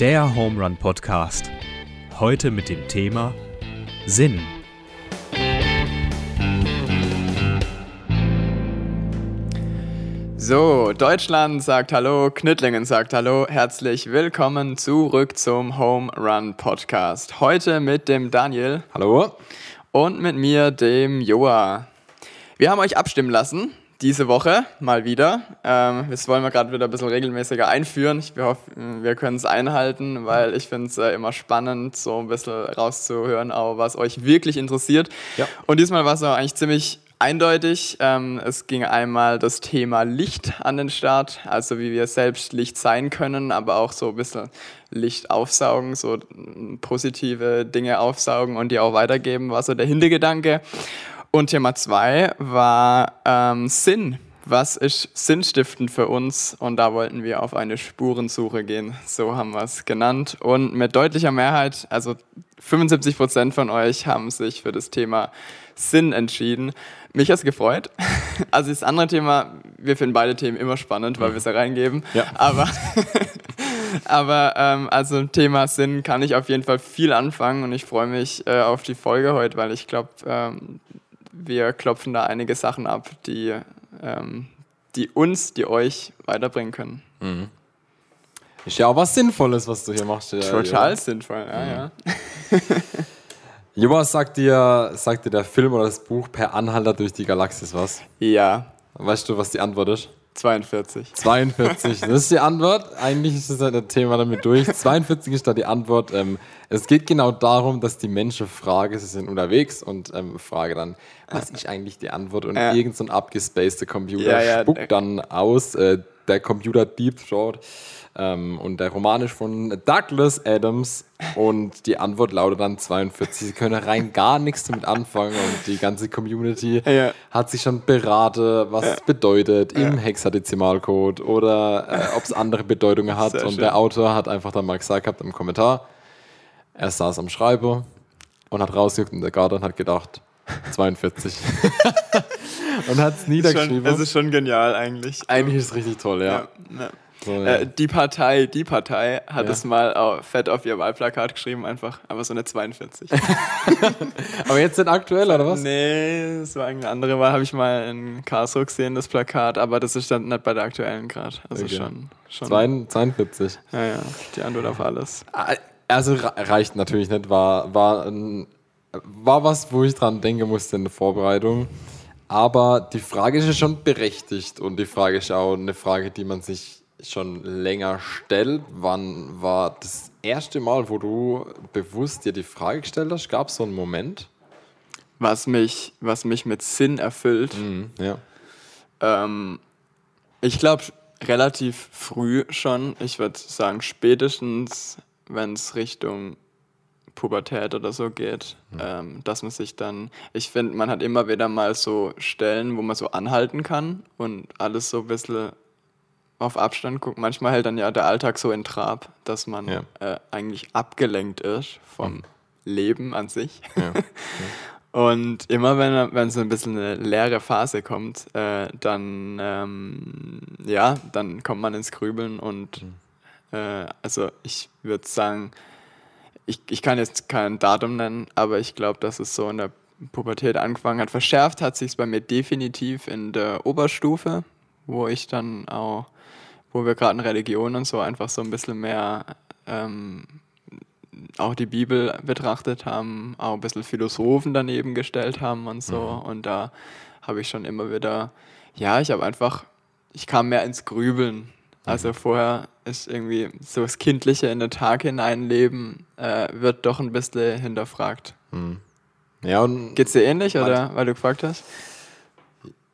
[0.00, 1.52] Der Home Run Podcast.
[2.18, 3.32] Heute mit dem Thema
[4.06, 4.40] Sinn.
[10.36, 17.38] So, Deutschland sagt Hallo, Knittlingen sagt Hallo, herzlich willkommen zurück zum Home Run Podcast.
[17.38, 18.82] Heute mit dem Daniel.
[18.92, 19.36] Hallo.
[19.92, 21.86] Und mit mir, dem Joa.
[22.58, 23.72] Wir haben euch abstimmen lassen,
[24.04, 25.40] diese Woche mal wieder.
[25.64, 28.18] Ähm, das wollen wir gerade wieder ein bisschen regelmäßiger einführen.
[28.18, 32.28] Ich hoffe, wir können es einhalten, weil ich finde es äh, immer spannend, so ein
[32.28, 35.08] bisschen rauszuhören, auch was euch wirklich interessiert.
[35.38, 35.48] Ja.
[35.64, 37.96] Und diesmal war es auch eigentlich ziemlich eindeutig.
[38.00, 42.76] Ähm, es ging einmal das Thema Licht an den Start, also wie wir selbst Licht
[42.76, 44.50] sein können, aber auch so ein bisschen
[44.90, 46.18] Licht aufsaugen, so
[46.82, 50.60] positive Dinge aufsaugen und die auch weitergeben, war so der Hintergedanke.
[51.34, 54.20] Und Thema zwei war ähm, Sinn.
[54.44, 56.54] Was ist sinnstiftend für uns?
[56.56, 58.94] Und da wollten wir auf eine Spurensuche gehen.
[59.04, 60.36] So haben wir es genannt.
[60.38, 62.14] Und mit deutlicher Mehrheit, also
[62.60, 65.32] 75 Prozent von euch haben sich für das Thema
[65.74, 66.70] Sinn entschieden.
[67.12, 67.90] Mich hat es gefreut.
[68.50, 72.02] Also das andere Thema, wir finden beide Themen immer spannend, weil wir es ja reingeben.
[72.14, 72.24] Ja.
[72.34, 72.68] Aber,
[74.06, 78.08] aber ähm, also Thema Sinn kann ich auf jeden Fall viel anfangen und ich freue
[78.08, 80.80] mich äh, auf die Folge heute, weil ich glaube, ähm,
[81.36, 83.54] wir klopfen da einige Sachen ab, die,
[84.02, 84.46] ähm,
[84.96, 87.02] die uns, die euch weiterbringen können.
[87.20, 87.48] Mhm.
[88.66, 90.32] Ist ja auch was Sinnvolles, was du hier machst.
[90.32, 90.96] Ja, Total ja.
[90.96, 91.90] sinnvoll, ja, Mhm.
[92.50, 92.60] ja.
[93.76, 97.74] Joa, sagt dir, sagt dir der Film oder das Buch Per Anhalter durch die Galaxis
[97.74, 98.00] was?
[98.20, 100.08] Ja, Weißt du, was die Antwort ist?
[100.34, 101.14] 42.
[101.14, 102.00] 42.
[102.00, 102.92] Das ist die Antwort.
[103.00, 104.66] Eigentlich ist das halt Thema damit durch.
[104.66, 106.12] 42 ist da die Antwort.
[106.12, 110.74] Ähm, es geht genau darum, dass die Menschen fragen, sie sind unterwegs und ähm, frage
[110.74, 110.96] dann,
[111.30, 112.44] was ist eigentlich die Antwort?
[112.46, 112.74] Und Ja.
[112.74, 117.60] irgend so ein abgespaceder Computer Ja, ja, spuckt dann aus, äh, der Computer Deep Throat.
[118.16, 123.48] Ähm, und der Roman ist von Douglas Adams und die Antwort lautet dann 42.
[123.48, 127.12] Sie können rein gar nichts damit anfangen und die ganze Community Ja.
[127.32, 133.16] hat sich schon beraten, was es bedeutet im Hexadezimalcode oder äh, ob es andere Bedeutungen
[133.16, 133.32] hat.
[133.32, 133.60] Sehr und schön.
[133.60, 135.88] der Autor hat einfach dann mal gesagt gehabt im Kommentar,
[136.74, 137.84] er saß am Schreiber
[138.48, 140.20] und hat rausgeguckt in der Garten und hat gedacht,
[140.70, 141.34] 42.
[142.88, 143.86] und hat es Schon, niedergeschrieben.
[143.86, 145.22] es ist schon genial eigentlich.
[145.28, 146.26] Eigentlich ist es richtig toll, ja.
[146.70, 146.90] Ja, ja.
[147.26, 149.52] Äh, die Partei, die Partei hat Ja.
[149.52, 153.10] es mal au- fett auf ihr Wahlplakat geschrieben, einfach, aber so eine 42.
[154.48, 155.60] Aber jetzt sind aktuell, oder was?
[155.60, 159.80] nee, das war eine andere Wahl, habe ich mal in Karlsruhe gesehen, das Plakat, aber
[159.80, 161.36] das ist dann nicht bei der aktuellen gerade.
[161.48, 161.76] Also Okay.
[161.76, 162.48] schon, schon.
[162.48, 163.58] 42.
[163.72, 163.98] Ja, ja,
[164.36, 165.24] die Antwort auf alles.
[165.88, 168.06] Also re- reicht natürlich nicht, war, war,
[168.92, 171.68] war was, wo ich dran denken musste in der Vorbereitung.
[172.28, 176.24] Aber die Frage ist ja schon berechtigt und die Frage ist auch eine Frage, die
[176.24, 178.62] man sich schon länger stellt.
[178.70, 183.28] Wann war das erste Mal, wo du bewusst dir die Frage gestellt hast?
[183.28, 184.28] Gab es so einen Moment?
[185.18, 188.18] Was mich, was mich mit Sinn erfüllt, Mhm, ja.
[189.00, 189.58] Ähm,
[190.40, 190.84] ich glaube
[191.22, 192.96] relativ früh schon.
[193.00, 194.98] Ich würde sagen spätestens,
[195.28, 196.36] wenn es Richtung
[197.14, 201.48] Pubertät oder so geht, ähm, dass man sich dann, ich finde, man hat immer wieder
[201.48, 205.52] mal so Stellen, wo man so anhalten kann und alles so ein bisschen
[206.38, 207.18] auf Abstand guckt.
[207.18, 209.82] Manchmal hält dann ja der Alltag so in Trab, dass man Ja.
[210.00, 212.22] äh, eigentlich abgelenkt ist vom
[212.64, 213.60] Leben an sich.
[213.76, 213.92] ja.
[214.92, 220.94] Und immer wenn, wenn so ein bisschen eine leere Phase kommt, äh, dann, ähm, ja,
[221.10, 222.84] dann kommt man ins Grübeln und
[223.50, 225.50] äh, also ich würde sagen,
[226.46, 229.72] ich, ich kann jetzt kein Datum nennen, aber ich glaube, dass es so in der
[230.12, 231.10] Pubertät angefangen hat.
[231.10, 234.44] Verschärft hat sich bei mir definitiv in der Oberstufe,
[234.86, 236.06] wo ich dann auch,
[236.74, 239.24] wo wir gerade in Religion und so einfach so ein bisschen mehr
[239.66, 240.24] ähm,
[241.38, 246.00] auch die Bibel betrachtet haben, auch ein bisschen Philosophen daneben gestellt haben und so.
[246.00, 246.72] Und da
[247.22, 248.32] habe ich schon immer wieder,
[248.74, 249.64] ja, ich habe einfach,
[250.12, 251.48] ich kam mehr ins Grübeln.
[251.86, 257.12] Also vorher ist irgendwie so das Kindliche in den Tag hineinleben, äh, wird doch ein
[257.12, 258.34] bisschen hinterfragt.
[259.42, 261.62] ja, und Geht's dir ähnlich oder weil du gefragt hast?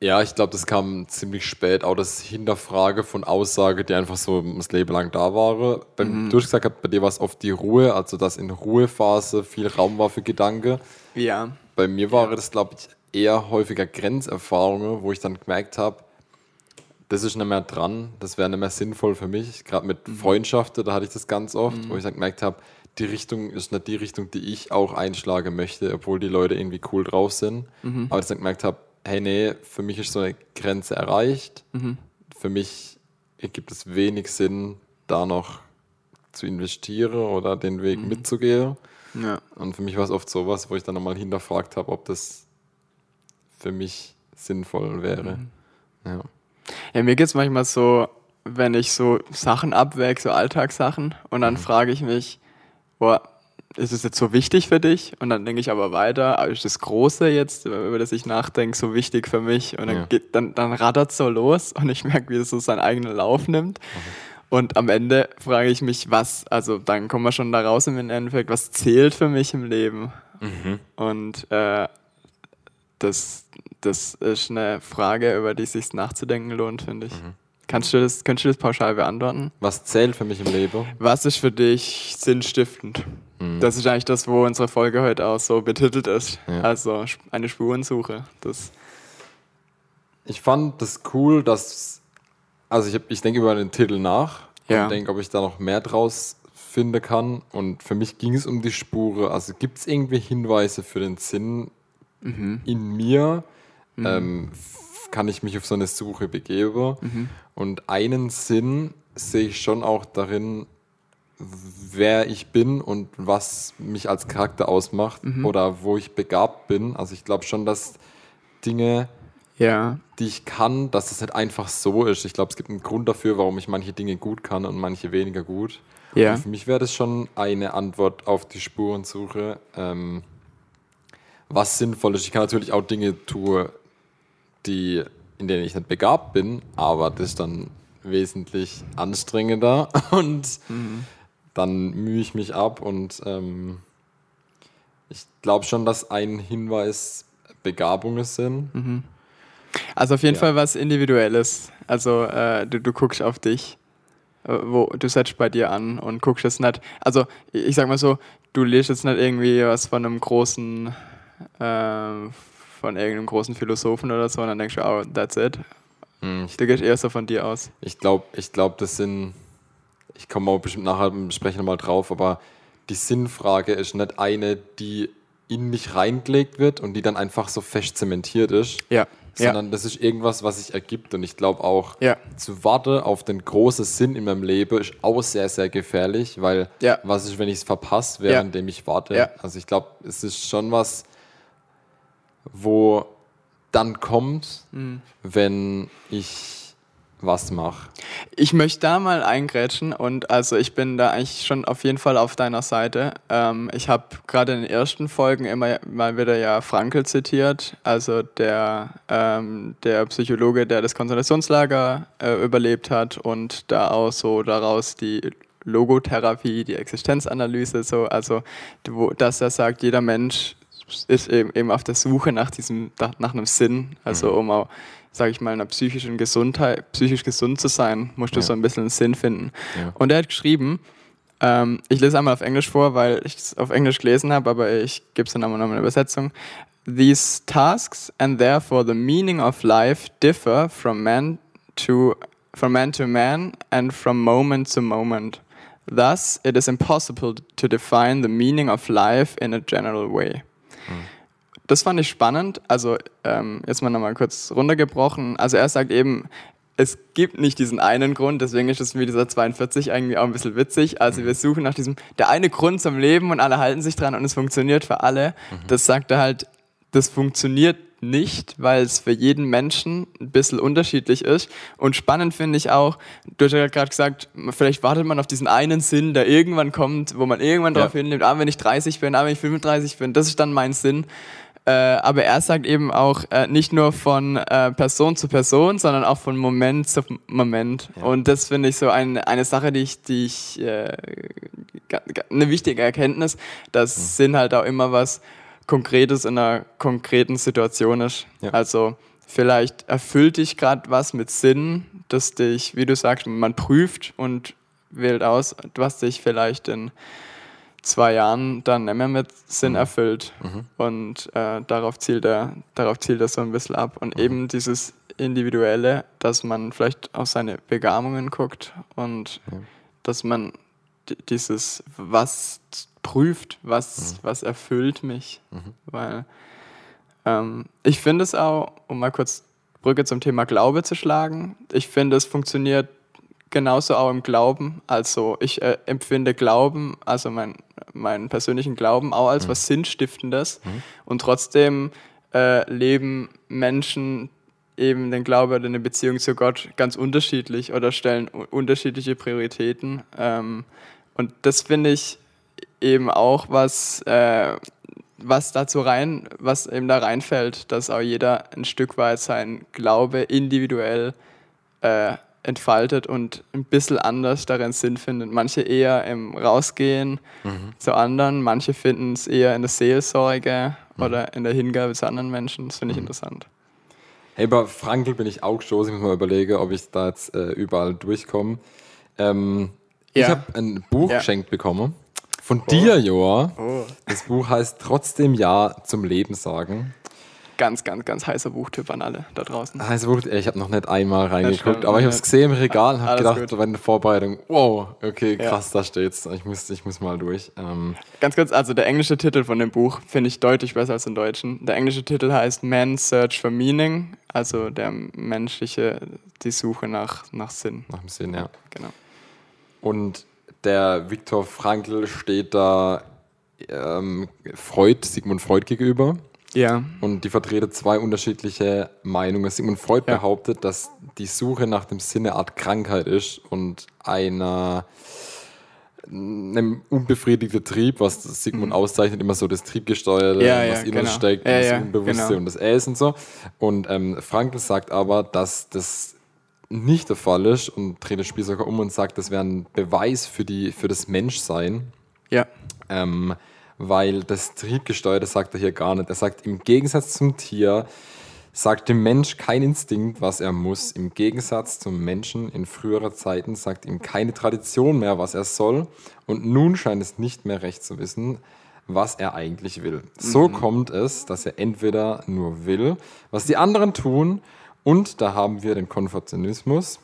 [0.02, 4.40] Ja, ich glaube, das kam ziemlich spät, auch das Hinterfrage von Aussage, die einfach so
[4.40, 5.82] das Leben lang da waren.
[5.94, 8.48] Beim, Du hast gesagt, gehabt, bei dir war es oft die Ruhe, also dass in
[8.48, 10.80] Ruhephase viel Raum war für Gedanke.
[11.14, 11.50] Ja.
[11.76, 15.98] Bei mir waren das, glaube ich, eher häufiger Grenzerfahrungen, wo ich dann gemerkt habe,
[17.10, 19.64] das ist nicht mehr dran, das wäre nicht mehr sinnvoll für mich.
[19.64, 22.56] Gerade mit Freundschaften, da hatte ich das ganz oft, wo ich dann gemerkt habe,
[22.98, 26.80] die Richtung ist nicht die Richtung, die ich auch einschlagen möchte, obwohl die Leute irgendwie
[26.92, 27.66] cool drauf sind.
[28.08, 31.64] Aber ich dann gemerkt habe, hey, nee, für mich ist so eine Grenze erreicht.
[32.38, 32.98] Für mich
[33.38, 34.76] gibt es wenig Sinn,
[35.06, 35.60] da noch
[36.32, 38.76] zu investieren oder den Weg mitzugehen.
[39.14, 39.40] Ja.
[39.56, 42.46] Und für mich war es oft sowas, wo ich dann nochmal hinterfragt habe, ob das
[43.58, 45.38] für mich sinnvoll wäre.
[46.04, 46.20] Ja.
[46.94, 48.08] Ja, mir geht es manchmal so,
[48.44, 52.38] wenn ich so Sachen abwäge, so Alltagssachen, und dann frage ich mich,
[52.98, 53.22] boah,
[53.76, 55.12] ist es jetzt so wichtig für dich?
[55.20, 58.76] Und dann denke ich aber weiter, aber ist das Große jetzt, über das ich nachdenke,
[58.76, 59.78] so wichtig für mich?
[59.78, 60.06] Und dann, Ja.
[60.06, 63.14] geht, dann, dann rattert es so los und ich merke, wie es so seinen eigenen
[63.14, 63.78] Lauf nimmt.
[64.48, 67.96] Und am Ende frage ich mich, was, also dann kommen wir schon da raus im
[68.10, 70.12] Endeffekt, was zählt für mich im Leben?
[70.96, 71.86] Und äh,
[72.98, 73.44] das,
[73.80, 77.12] das ist eine Frage, über die es sich nachzudenken lohnt, finde ich.
[77.70, 79.52] Kannst du das, könntest du das pauschal beantworten?
[79.60, 80.86] Was zählt für mich im Leben?
[80.98, 83.04] Was ist für dich sinnstiftend?
[83.60, 86.40] Das ist eigentlich das, wo unsere Folge heute auch so betitelt ist.
[86.48, 86.62] Ja.
[86.62, 88.24] Also eine Spurensuche.
[88.40, 88.72] Das,
[90.24, 92.00] Ich fand das cool, dass,
[92.68, 94.84] also ich, ich denke über den Titel nach Ja.
[94.84, 97.42] und denke, ob ich da noch mehr draus finden kann.
[97.52, 99.30] Und für mich ging es um die Spure.
[99.30, 101.70] Also gibt es irgendwie Hinweise für den Sinn
[102.22, 103.44] in mir?
[103.96, 104.78] Ähm, f-
[105.10, 106.96] kann ich mich auf so eine Suche begeben?
[107.54, 110.66] Und einen Sinn sehe ich schon auch darin,
[111.38, 116.96] wer ich bin und was mich als Charakter ausmacht oder wo ich begabt bin.
[116.96, 117.94] Also ich glaube schon, dass
[118.64, 119.08] Dinge
[119.60, 119.98] ja.
[120.18, 122.24] die ich kann, dass es nicht einfach so ist.
[122.24, 125.12] Ich glaube, es gibt einen Grund dafür, warum ich manche Dinge gut kann und manche
[125.12, 125.80] weniger gut.
[126.14, 126.36] Ja.
[126.36, 129.60] Für mich wäre das schon eine Antwort auf die Spurensuche.
[129.76, 130.22] Ähm,
[131.50, 132.24] was sinnvoll ist.
[132.24, 133.68] Ich kann natürlich auch Dinge tun,
[134.66, 135.02] die,
[135.38, 137.68] in denen ich nicht begabt bin, aber das ist dann
[138.02, 140.60] wesentlich anstrengender und
[141.54, 143.78] dann mühe ich mich ab und ähm,
[145.08, 147.24] ich glaube schon, dass ein Hinweis
[147.62, 149.04] Begabungen sind.
[149.94, 150.40] Also auf jeden Ja.
[150.40, 151.70] Fall was Individuelles.
[151.86, 153.76] Also äh, du, du guckst auf dich,
[154.44, 156.80] äh, wo du setzt bei dir an und guckst jetzt nicht.
[157.00, 158.18] Also ich ich sag mal so,
[158.54, 160.94] du liest jetzt nicht irgendwie was von einem großen,
[161.58, 162.14] äh,
[162.80, 165.58] von irgendeinem großen Philosophen oder so und dann denkst du, oh, that's it.
[166.22, 167.70] Hm, Ich Du gehst eher so von dir aus.
[167.80, 169.34] Ich glaube, ich glaub, das sind,
[170.16, 172.40] ich komme auch bestimmt nachher im Sprechen nochmal drauf, aber
[172.88, 175.10] die Sinnfrage ist nicht eine, die
[175.48, 179.06] in mich reingelegt wird und die dann einfach so fest zementiert ist, Ja.
[179.34, 181.12] sondern das ist irgendwas, was sich ergibt.
[181.14, 182.16] Und ich glaube auch, Ja.
[182.36, 186.68] zu warten auf den großen Sinn in meinem Leben ist auch sehr, sehr gefährlich, weil
[186.80, 186.98] Ja.
[187.02, 189.14] was ist, wenn ich es verpasse, währenddem ich warte?
[189.14, 189.30] Ja.
[189.38, 191.04] Also ich glaube, es ist schon was,
[192.52, 193.06] wo
[193.72, 195.02] dann kommt, Mhm.
[195.22, 196.56] wenn ich
[197.22, 197.88] was mache.
[198.34, 202.16] Ich möchte da mal eingrätschen und also ich bin da eigentlich schon auf jeden Fall
[202.16, 203.12] auf deiner Seite.
[203.28, 208.22] Ähm, ich habe gerade in den ersten Folgen immer mal wieder ja Frankel zitiert, also
[208.22, 214.94] der, ähm, der Psychologe, der das Konzentrationslager äh, überlebt hat und da auch so daraus
[214.94, 215.20] die
[215.64, 218.42] Logotherapie, die Existenzanalyse, so, also
[218.88, 220.56] wo, dass er sagt, jeder Mensch
[221.08, 224.68] ist eben, eben auf der Suche nach diesem, nach, einem Sinn, also um auch,
[225.12, 228.46] sage ich mal, einer psychischen Gesundheit, psychisch gesund zu sein, musst du Ja.
[228.46, 229.52] so ein bisschen einen Sinn finden.
[229.78, 229.92] Ja.
[229.94, 230.80] Und er hat geschrieben,
[231.40, 234.70] ähm, ich lese einmal auf Englisch vor, weil ich es auf Englisch gelesen habe, aber
[234.70, 236.32] ich gebe es dann nochmal eine Übersetzung.
[236.86, 241.38] These tasks and therefore the meaning of life differ from man
[241.76, 242.14] to
[242.54, 245.40] from man to man and from moment to moment.
[245.86, 250.42] Thus, it is impossible to define the meaning of life in a general way.
[251.66, 252.60] Das fand ich spannend.
[252.68, 255.36] Also, ähm, jetzt mal nochmal kurz runtergebrochen.
[255.36, 256.24] Also, er sagt eben,
[256.76, 260.32] es gibt nicht diesen einen Grund, deswegen ist es wie dieser 42 irgendwie auch ein
[260.32, 261.00] bisschen witzig.
[261.00, 264.14] Also, wir suchen nach diesem, der eine Grund zum Leben und alle halten sich dran
[264.14, 265.34] und es funktioniert für alle.
[265.66, 266.46] Das sagt er halt,
[266.90, 271.50] das funktioniert nicht, weil es für jeden Menschen ein bisschen unterschiedlich ist.
[271.76, 272.98] Und spannend finde ich auch,
[273.38, 277.18] du hast ja gerade gesagt, vielleicht wartet man auf diesen einen Sinn, der irgendwann kommt,
[277.18, 277.82] wo man irgendwann Ja.
[277.82, 280.52] drauf hinnimmt, ah, wenn ich 30 bin, ah, wenn ich 35 bin, das ist dann
[280.52, 281.06] mein Sinn.
[281.66, 286.04] Äh, aber er sagt eben auch äh, nicht nur von äh, Person zu Person, sondern
[286.04, 287.90] auch von Moment zu Moment.
[287.96, 288.04] Ja.
[288.04, 290.96] Und das finde ich so ein, eine Sache, die ich, die ich äh,
[292.30, 293.36] eine wichtige Erkenntnis,
[293.72, 295.20] dass Sinn halt auch immer was
[295.70, 298.26] Konkretes in einer konkreten Situation ist.
[298.40, 298.50] Ja.
[298.50, 298.96] Also
[299.26, 304.54] vielleicht erfüllt dich gerade was mit Sinn, dass dich, wie du sagst, man prüft und
[304.90, 306.90] wählt aus, was dich vielleicht in
[307.82, 310.32] zwei Jahren dann nicht mehr mit Sinn erfüllt.
[310.76, 313.96] Und äh, darauf, zielt er, darauf zielt er so ein bisschen ab.
[314.00, 319.58] Und eben dieses Individuelle, dass man vielleicht auf seine Begabungen guckt und Ja.
[320.02, 320.52] dass man
[321.08, 322.60] di- dieses, was
[323.10, 325.40] prüft, was, was erfüllt mich.
[325.86, 326.24] Weil
[327.26, 329.42] ähm, ich finde es auch, um mal kurz
[329.82, 332.88] Brücke zum Thema Glaube zu schlagen, ich finde, es funktioniert
[333.50, 334.80] genauso auch im Glauben.
[334.86, 337.56] Also ich äh, empfinde Glauben, also mein,
[337.92, 340.60] meinen persönlichen Glauben auch als was Sinnstiftendes.
[341.04, 341.90] Und trotzdem
[342.32, 344.30] äh, leben Menschen
[344.76, 350.04] eben den Glaube oder eine Beziehung zu Gott ganz unterschiedlich oder stellen unterschiedliche Prioritäten.
[350.16, 350.64] Ähm,
[351.14, 352.20] und das finde ich
[352.80, 354.56] eben auch was, äh,
[355.18, 360.20] was dazu rein, was eben da reinfällt, dass auch jeder ein Stück weit sein Glaube
[360.22, 361.12] individuell
[361.82, 365.30] äh, entfaltet und ein bisschen anders darin Sinn findet.
[365.30, 367.20] Manche eher im Rausgehen
[367.78, 372.30] zu anderen, manche finden es eher in der Seelsorge oder in der Hingabe zu anderen
[372.30, 372.68] Menschen.
[372.68, 373.46] Das finde ich interessant.
[374.36, 375.92] Hey, bei Frankl bin ich auch gestoßen.
[375.94, 378.58] Ich muss mal überlegen, ob ich da jetzt äh, überall durchkomme.
[379.18, 379.70] Ähm,
[380.14, 380.28] Ich Ja.
[380.30, 381.18] habe ein Buch Ja.
[381.18, 381.94] geschenkt bekommen.
[382.50, 383.52] Von dir, Joa.
[383.56, 383.84] Oh.
[384.08, 386.92] Das Buch heißt Trotzdem Ja zum Leben sagen.
[387.58, 389.80] Ganz, ganz, ganz heißer Buchtipp an alle da draußen.
[389.80, 392.56] Also wirklich, ich habe noch nicht einmal reingeguckt, stimmt, aber ich habe es gesehen im
[392.56, 393.56] Regal und habe gedacht, gut.
[393.56, 395.48] bei der Vorbereitung, wow, okay, Ja.
[395.48, 396.26] krass, da steht's.
[396.26, 397.52] Ich muss, ich muss mal durch.
[397.56, 401.04] Ähm, Ganz kurz, also der englische Titel von dem Buch finde ich deutlich besser als
[401.04, 401.64] den deutschen.
[401.64, 406.00] Der englische Titel heißt Man's Search for Meaning, also der menschliche,
[406.42, 407.84] die Suche nach, nach Sinn.
[407.90, 408.48] nach dem Sinn, ja.
[408.70, 408.88] Genau.
[409.82, 410.26] Und
[410.64, 413.02] der Viktor Frankl steht da
[413.68, 416.16] ähm, Freud, Sigmund Freud gegenüber.
[416.52, 419.48] Ja, Und die vertreten zwei unterschiedliche Meinungen.
[419.50, 420.16] Sigmund Freud Ja.
[420.16, 424.84] behauptet, dass die Suche nach dem Sinn eine Art Krankheit ist und einer
[426.10, 430.46] einem unbefriedigten Trieb, was Sigmund auszeichnet, immer so das Triebgesteuerte, Mhm.
[430.46, 431.10] Ja, ja, was in uns genau.
[431.10, 432.36] steckt, Ja, das ja, Unbewusste genau.
[432.38, 433.14] und das Es und so.
[433.60, 436.16] Und ähm, Frankl sagt aber, dass das
[436.70, 439.66] nicht der Fall ist und dreht das Spiel sogar um und sagt, das wäre ein
[439.72, 441.92] Beweis für, die, für das Menschsein,
[442.30, 442.46] ja,
[442.88, 443.34] ähm,
[443.76, 446.08] weil das Triebgesteuerte sagt er hier gar nicht.
[446.08, 447.86] Er sagt, im Gegensatz zum Tier
[448.52, 450.92] sagt dem Mensch kein Instinkt, was er muss.
[450.92, 455.86] Im Gegensatz zum Menschen in früherer Zeiten sagt ihm keine Tradition mehr, was er soll.
[456.26, 458.38] Und nun scheint es nicht mehr recht zu wissen,
[458.86, 460.02] was er eigentlich will.
[460.18, 462.96] So kommt es, dass er entweder nur will,
[463.30, 464.42] was die anderen tun,
[464.84, 466.98] und da haben wir den Konfuzianismus,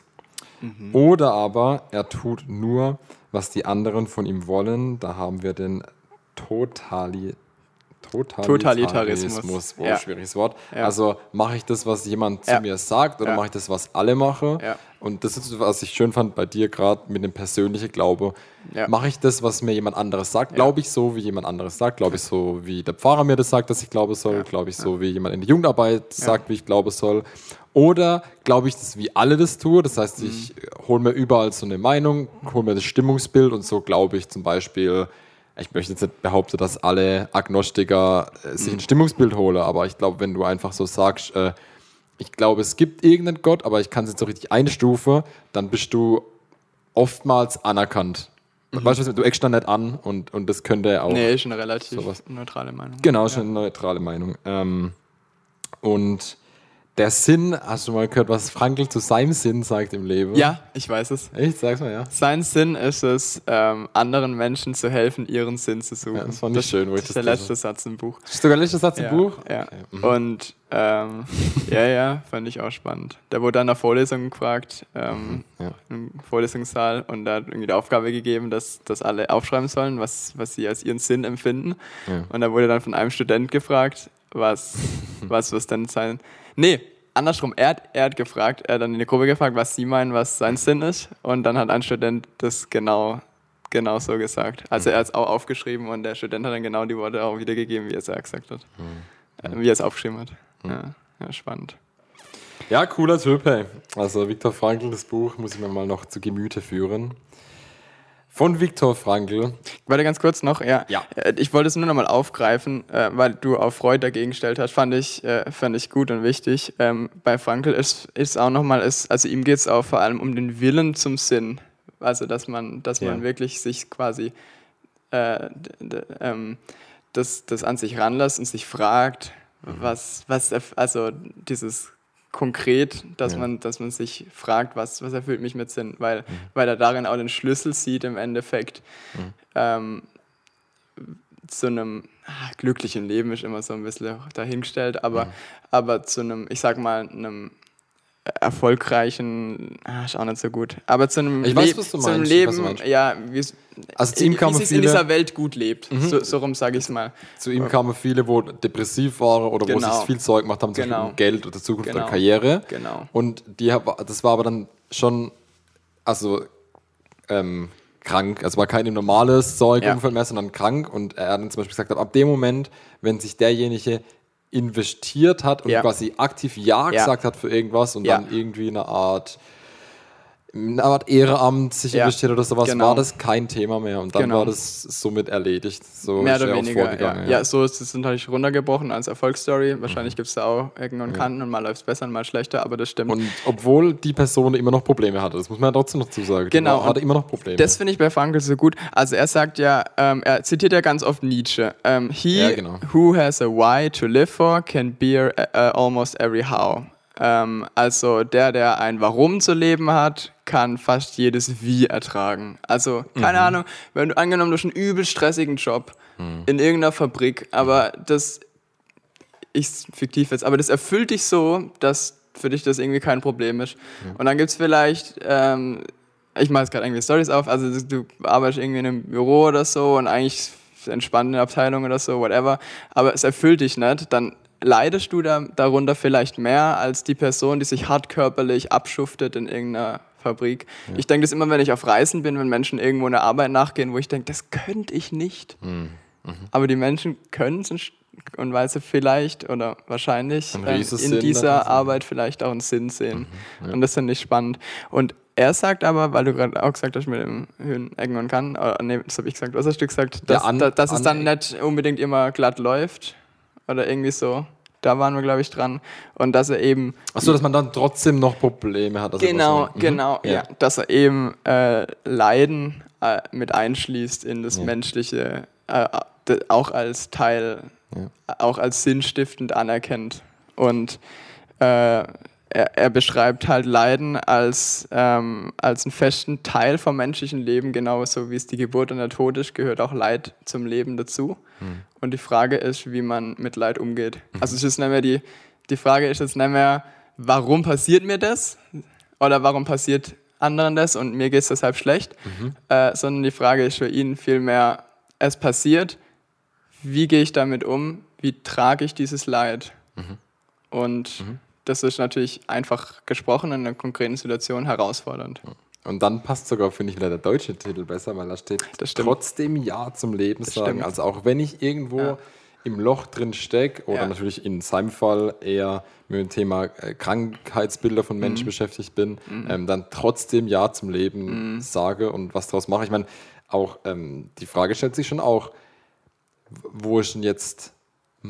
[0.93, 2.97] oder aber er tut nur,
[3.31, 4.99] was die anderen von ihm wollen.
[4.99, 5.83] Da haben wir den
[6.35, 7.35] Totali
[8.11, 8.87] Totalitarismus.
[8.87, 9.75] Totalitarismus.
[9.79, 9.97] Ja.
[9.97, 10.55] schwieriges Wort.
[10.73, 10.85] Ja.
[10.85, 12.61] Also mache ich das, was jemand zu Ja.
[12.61, 14.59] mir sagt, oder mache ich das, was alle machen?
[14.99, 18.33] Und das ist, was ich schön fand bei dir gerade mit dem persönlichen Glaube.
[18.87, 20.55] Mache ich das, was mir jemand anderes sagt?
[20.55, 21.97] Glaube ich so, wie jemand anderes sagt?
[21.97, 24.43] Glaube ich so, wie der Pfarrer mir das sagt, dass ich glaube soll?
[24.43, 27.23] Glaube ich so, wie jemand in der Jugendarbeit sagt, wie ich glaube soll?
[27.77, 29.83] Oder glaube ich das, wie alle das tun?
[29.83, 30.87] Das heißt, ich Mhm.
[30.87, 34.41] hole mir überall so eine Meinung, hole mir das Stimmungsbild und so glaube ich zum
[34.41, 35.07] Beispiel,
[35.59, 38.77] ich möchte jetzt nicht behaupten, dass alle Agnostiker äh, sich Mhm.
[38.77, 41.53] ein Stimmungsbild holen, aber ich glaube, wenn du einfach so sagst, äh,
[42.17, 45.21] ich glaube, es gibt irgendeinen Gott, aber ich kann es jetzt so richtig einstufen,
[45.53, 46.23] dann bist du
[46.95, 48.31] oftmals anerkannt.
[48.71, 51.09] Weißt du, du eckst dann nicht an und, und das könnte auch.
[51.09, 51.13] Mhm.
[51.13, 52.23] nee, ist eine relativ Sowas.
[52.27, 52.97] neutrale Meinung.
[53.03, 54.35] Genau, ist eine neutrale Meinung.
[54.45, 54.93] Ähm,
[55.81, 56.37] und
[56.97, 60.33] der Sinn, hast du mal gehört, was Frankl zu seinem Sinn sagt im Leben?
[60.35, 61.29] Ja, ich weiß es.
[61.35, 61.59] Echt?
[61.59, 62.05] Sag's mal, ja.
[62.09, 66.15] Sein Sinn ist es, ähm, anderen Menschen zu helfen, ihren Sinn zu suchen.
[66.15, 68.19] Ja, das fand ich schön, wo ich das ist das der letzte Satz im Buch.
[68.21, 69.37] Das ist sogar der letzte Satz Ja, im Buch?
[69.47, 69.63] Ja.
[69.63, 69.75] Okay.
[69.91, 70.03] Mhm.
[70.03, 71.25] Und ähm,
[71.69, 73.17] ja, ja, fand ich auch spannend.
[73.31, 75.71] Der wurde dann der Vorlesung gefragt, ähm, Ja.
[75.89, 80.33] im Vorlesungssaal, und da hat irgendwie die Aufgabe gegeben, dass, dass alle aufschreiben sollen, was,
[80.35, 81.75] was sie als ihren Sinn empfinden.
[82.07, 82.23] Ja.
[82.29, 84.73] Und da wurde dann von einem Student gefragt, was,
[85.21, 86.19] was, was denn sein.
[86.57, 86.81] Nee,
[87.13, 89.85] andersrum, er hat, er hat gefragt, er hat dann in die Gruppe gefragt, was sie
[89.85, 91.09] meinen, was sein Sinn ist.
[91.21, 93.21] Und dann hat ein Student das genau,
[93.69, 94.63] genau so gesagt.
[94.71, 97.37] Also er hat es auch aufgeschrieben und der Student hat dann genau die Worte auch
[97.37, 98.65] wiedergegeben, wie er es ja gesagt hat.
[99.43, 100.31] Äh, wie er es aufgeschrieben hat.
[100.65, 101.77] Ja, ja, spannend.
[102.71, 103.65] Ja, cooler Typ, hey.
[103.95, 107.13] Also Viktor Frankl, das Buch muss ich mir mal noch zu Gemüte führen.
[108.37, 109.53] Von Viktor Frankl.
[109.87, 110.85] Warte ganz kurz noch, ja.
[110.89, 111.03] Ja.
[111.15, 114.59] Äh, Ich wollte es nur noch mal aufgreifen, äh, weil du auf Freud dagegen gestellt
[114.59, 116.75] hast, fand ich, äh, fand ich gut und wichtig.
[116.77, 120.01] Ähm, bei Frankl ist, ist auch noch mal, ist, also ihm geht es auch vor
[120.01, 121.59] allem um den Willen zum Sinn.
[121.99, 123.23] Also, dass man, dass man Ja.
[123.23, 124.31] wirklich sich quasi
[125.09, 125.49] äh,
[126.19, 126.57] ähm,
[127.13, 129.31] das, das an sich ranlässt und sich fragt,
[129.63, 131.09] was, was, erf- also
[131.49, 131.91] dieses
[132.37, 133.39] konkret, dass, Ja.
[133.39, 137.07] man, dass man sich fragt, was, was erfüllt mich mit Sinn, weil, weil er darin
[137.07, 138.83] auch den Schlüssel sieht im Endeffekt.
[139.55, 140.03] Ähm,
[141.47, 145.33] zu einem ah, glücklichen Leben ist immer so ein bisschen dahingestellt, aber,
[145.71, 147.49] aber zu einem, ich sag mal, einem
[148.39, 152.23] erfolgreichen, ah, ist auch nicht so gut, aber zu einem, Ich weiß, Le- zu einem
[152.23, 153.53] Leben, ja, wie es
[153.95, 156.55] Also zu ihm wie kamen es in viele- dieser Welt gut lebt, so, so rum
[156.55, 157.13] sage ich es mal.
[157.37, 159.97] Zu ihm kamen viele, wo depressiv waren oder wo Genau.
[159.97, 161.09] sich viel Sorgen gemacht haben, zum Beispiel Genau.
[161.09, 162.03] um Geld oder Zukunft Genau.
[162.03, 162.63] oder Karriere.
[162.67, 163.07] Genau.
[163.13, 163.67] Und die,
[164.05, 165.31] das war aber dann schon
[166.05, 166.41] also
[167.29, 167.69] ähm,
[167.99, 170.15] krank, also war kein normales Säugeumfeld Ja.
[170.15, 172.69] mehr, sondern krank und er hat dann zum Beispiel gesagt, ab dem Moment,
[173.01, 174.01] wenn sich derjenige
[174.51, 175.81] investiert hat und Ja.
[175.81, 179.39] quasi aktiv Ja gesagt hat für irgendwas und dann irgendwie eine Art
[180.57, 182.87] eine Art Ehrenamt sich Ja, investiert oder sowas, genau.
[182.89, 184.39] war das kein Thema mehr und dann Genau.
[184.39, 185.83] war das somit erledigt.
[185.85, 186.79] So Mehr oder er weniger.
[186.79, 186.85] Ja.
[186.87, 187.43] vorgegangen, Ja.
[187.43, 189.75] so ist es natürlich runtergebrochen als Erfolgsstory.
[189.75, 189.81] Mhm.
[189.81, 192.23] Wahrscheinlich gibt es da auch Ecken und Kanten und mal läuft es besser und mal
[192.25, 193.11] schlechter, aber das stimmt.
[193.11, 196.49] Und obwohl die Person immer noch Probleme hatte, das muss man ja trotzdem noch zusagen.
[196.49, 197.57] Genau, hatte immer noch Probleme.
[197.57, 198.75] Das finde ich bei Frankel so gut.
[198.91, 201.75] Also er sagt ja, ähm, er zitiert ja ganz oft Nietzsche.
[201.83, 202.79] Ähm, He Ja, genau.
[202.91, 206.83] who has a why to live for can bear uh, almost every how.
[207.19, 212.59] Ähm, also der, der ein Warum zu leben hat, kann fast jedes Wie ertragen.
[212.67, 213.43] Also keine Mhm.
[213.45, 216.43] Ahnung, wenn du angenommen du hast einen übel stressigen Job Mhm.
[216.47, 218.39] in irgendeiner Fabrik, aber das
[219.53, 223.61] ich fiktiv jetzt, aber das erfüllt dich so, dass für dich das irgendwie kein Problem
[223.61, 223.75] ist.
[224.17, 225.83] Und dann gibt es vielleicht, ähm,
[226.39, 229.65] ich mache jetzt gerade irgendwie Stories auf, also du, arbeitest irgendwie in einem Büro oder
[229.65, 230.51] so und eigentlich
[230.85, 232.59] entspannte Abteilung oder so, whatever,
[232.91, 237.59] aber es erfüllt dich nicht, dann leidest du da, darunter vielleicht mehr als die Person,
[237.59, 240.65] die sich hart körperlich abschuftet in irgendeiner Fabrik.
[240.97, 243.93] Ich denke das immer, wenn ich auf Reisen bin, wenn Menschen irgendwo einer Arbeit nachgehen,
[243.93, 245.57] wo ich denke, das könnte ich nicht.
[246.51, 247.71] Aber die Menschen können es
[248.35, 251.67] und weil sie vielleicht oder wahrscheinlich Ein Riesensinn in dieser.
[251.67, 253.27] Arbeit vielleicht auch einen Sinn sehen.
[253.61, 254.57] Mhm, Und das finde ich spannend.
[254.89, 258.27] Und er sagt aber, weil du gerade auch gesagt hast mit dem Höhen, Ecken und
[258.27, 260.27] Kann, oder nee, das habe ich gesagt, was hast du gesagt?
[260.29, 263.15] Dass, an- da, dass es dann an- nicht unbedingt immer glatt läuft
[263.67, 264.45] oder irgendwie so.
[264.81, 265.81] Da waren wir, glaube ich, dran.
[266.15, 269.17] Und dass er eben Achso, dass man dann trotzdem noch Probleme hat.
[269.19, 269.79] Genau, Mhm.
[269.79, 270.31] genau, ja.
[270.31, 270.43] Ja.
[270.59, 274.63] Dass er eben äh, Leiden äh, mit einschließt in das Ja.
[274.65, 275.87] Menschliche, äh,
[276.47, 277.61] auch als Teil,
[278.37, 280.21] auch als sinnstiftend anerkennt.
[280.55, 280.99] Und
[281.59, 282.03] äh,
[282.49, 288.29] er, er beschreibt halt Leiden als, ähm, als einen festen Teil vom menschlichen Leben, genauso
[288.31, 291.37] wie es die Geburt und der Tod ist, gehört auch Leid zum Leben dazu.
[292.01, 294.19] Und die Frage ist, wie man mit Leid umgeht.
[294.39, 295.21] Also es ist nicht mehr die,
[295.69, 296.83] die Frage ist jetzt nicht mehr,
[297.17, 298.57] warum passiert mir das?
[299.19, 302.15] Oder warum passiert anderen das und mir geht es deshalb schlecht?
[302.69, 304.83] Äh, sondern die Frage ist für ihn vielmehr,
[305.19, 305.97] es passiert,
[306.83, 308.03] wie gehe ich damit um?
[308.21, 309.73] Wie trage ich dieses Leid?
[310.69, 311.23] Und
[311.69, 315.41] das ist natürlich einfach gesprochen in einer konkreten Situation herausfordernd.
[315.83, 318.93] Und dann passt sogar, finde ich, wieder der deutsche Titel besser, weil da steht Das
[318.93, 320.67] trotzdem Ja zum Leben sagen.
[320.79, 320.83] stimmt.
[320.83, 322.17] Also auch wenn ich irgendwo Ja.
[322.63, 324.07] im Loch drin stecke oder Ja.
[324.07, 328.21] natürlich in seinem Fall eher mit dem Thema äh, Krankheitsbilder von Mhm.
[328.21, 330.93] Menschen beschäftigt bin, ähm, dann trotzdem Ja zum Mhm.
[330.95, 332.83] Leben sage und was daraus mache.
[332.83, 333.05] Ich meine,
[333.47, 335.51] auch ähm, die Frage stellt sich schon auch,
[336.49, 337.73] wo ist denn jetzt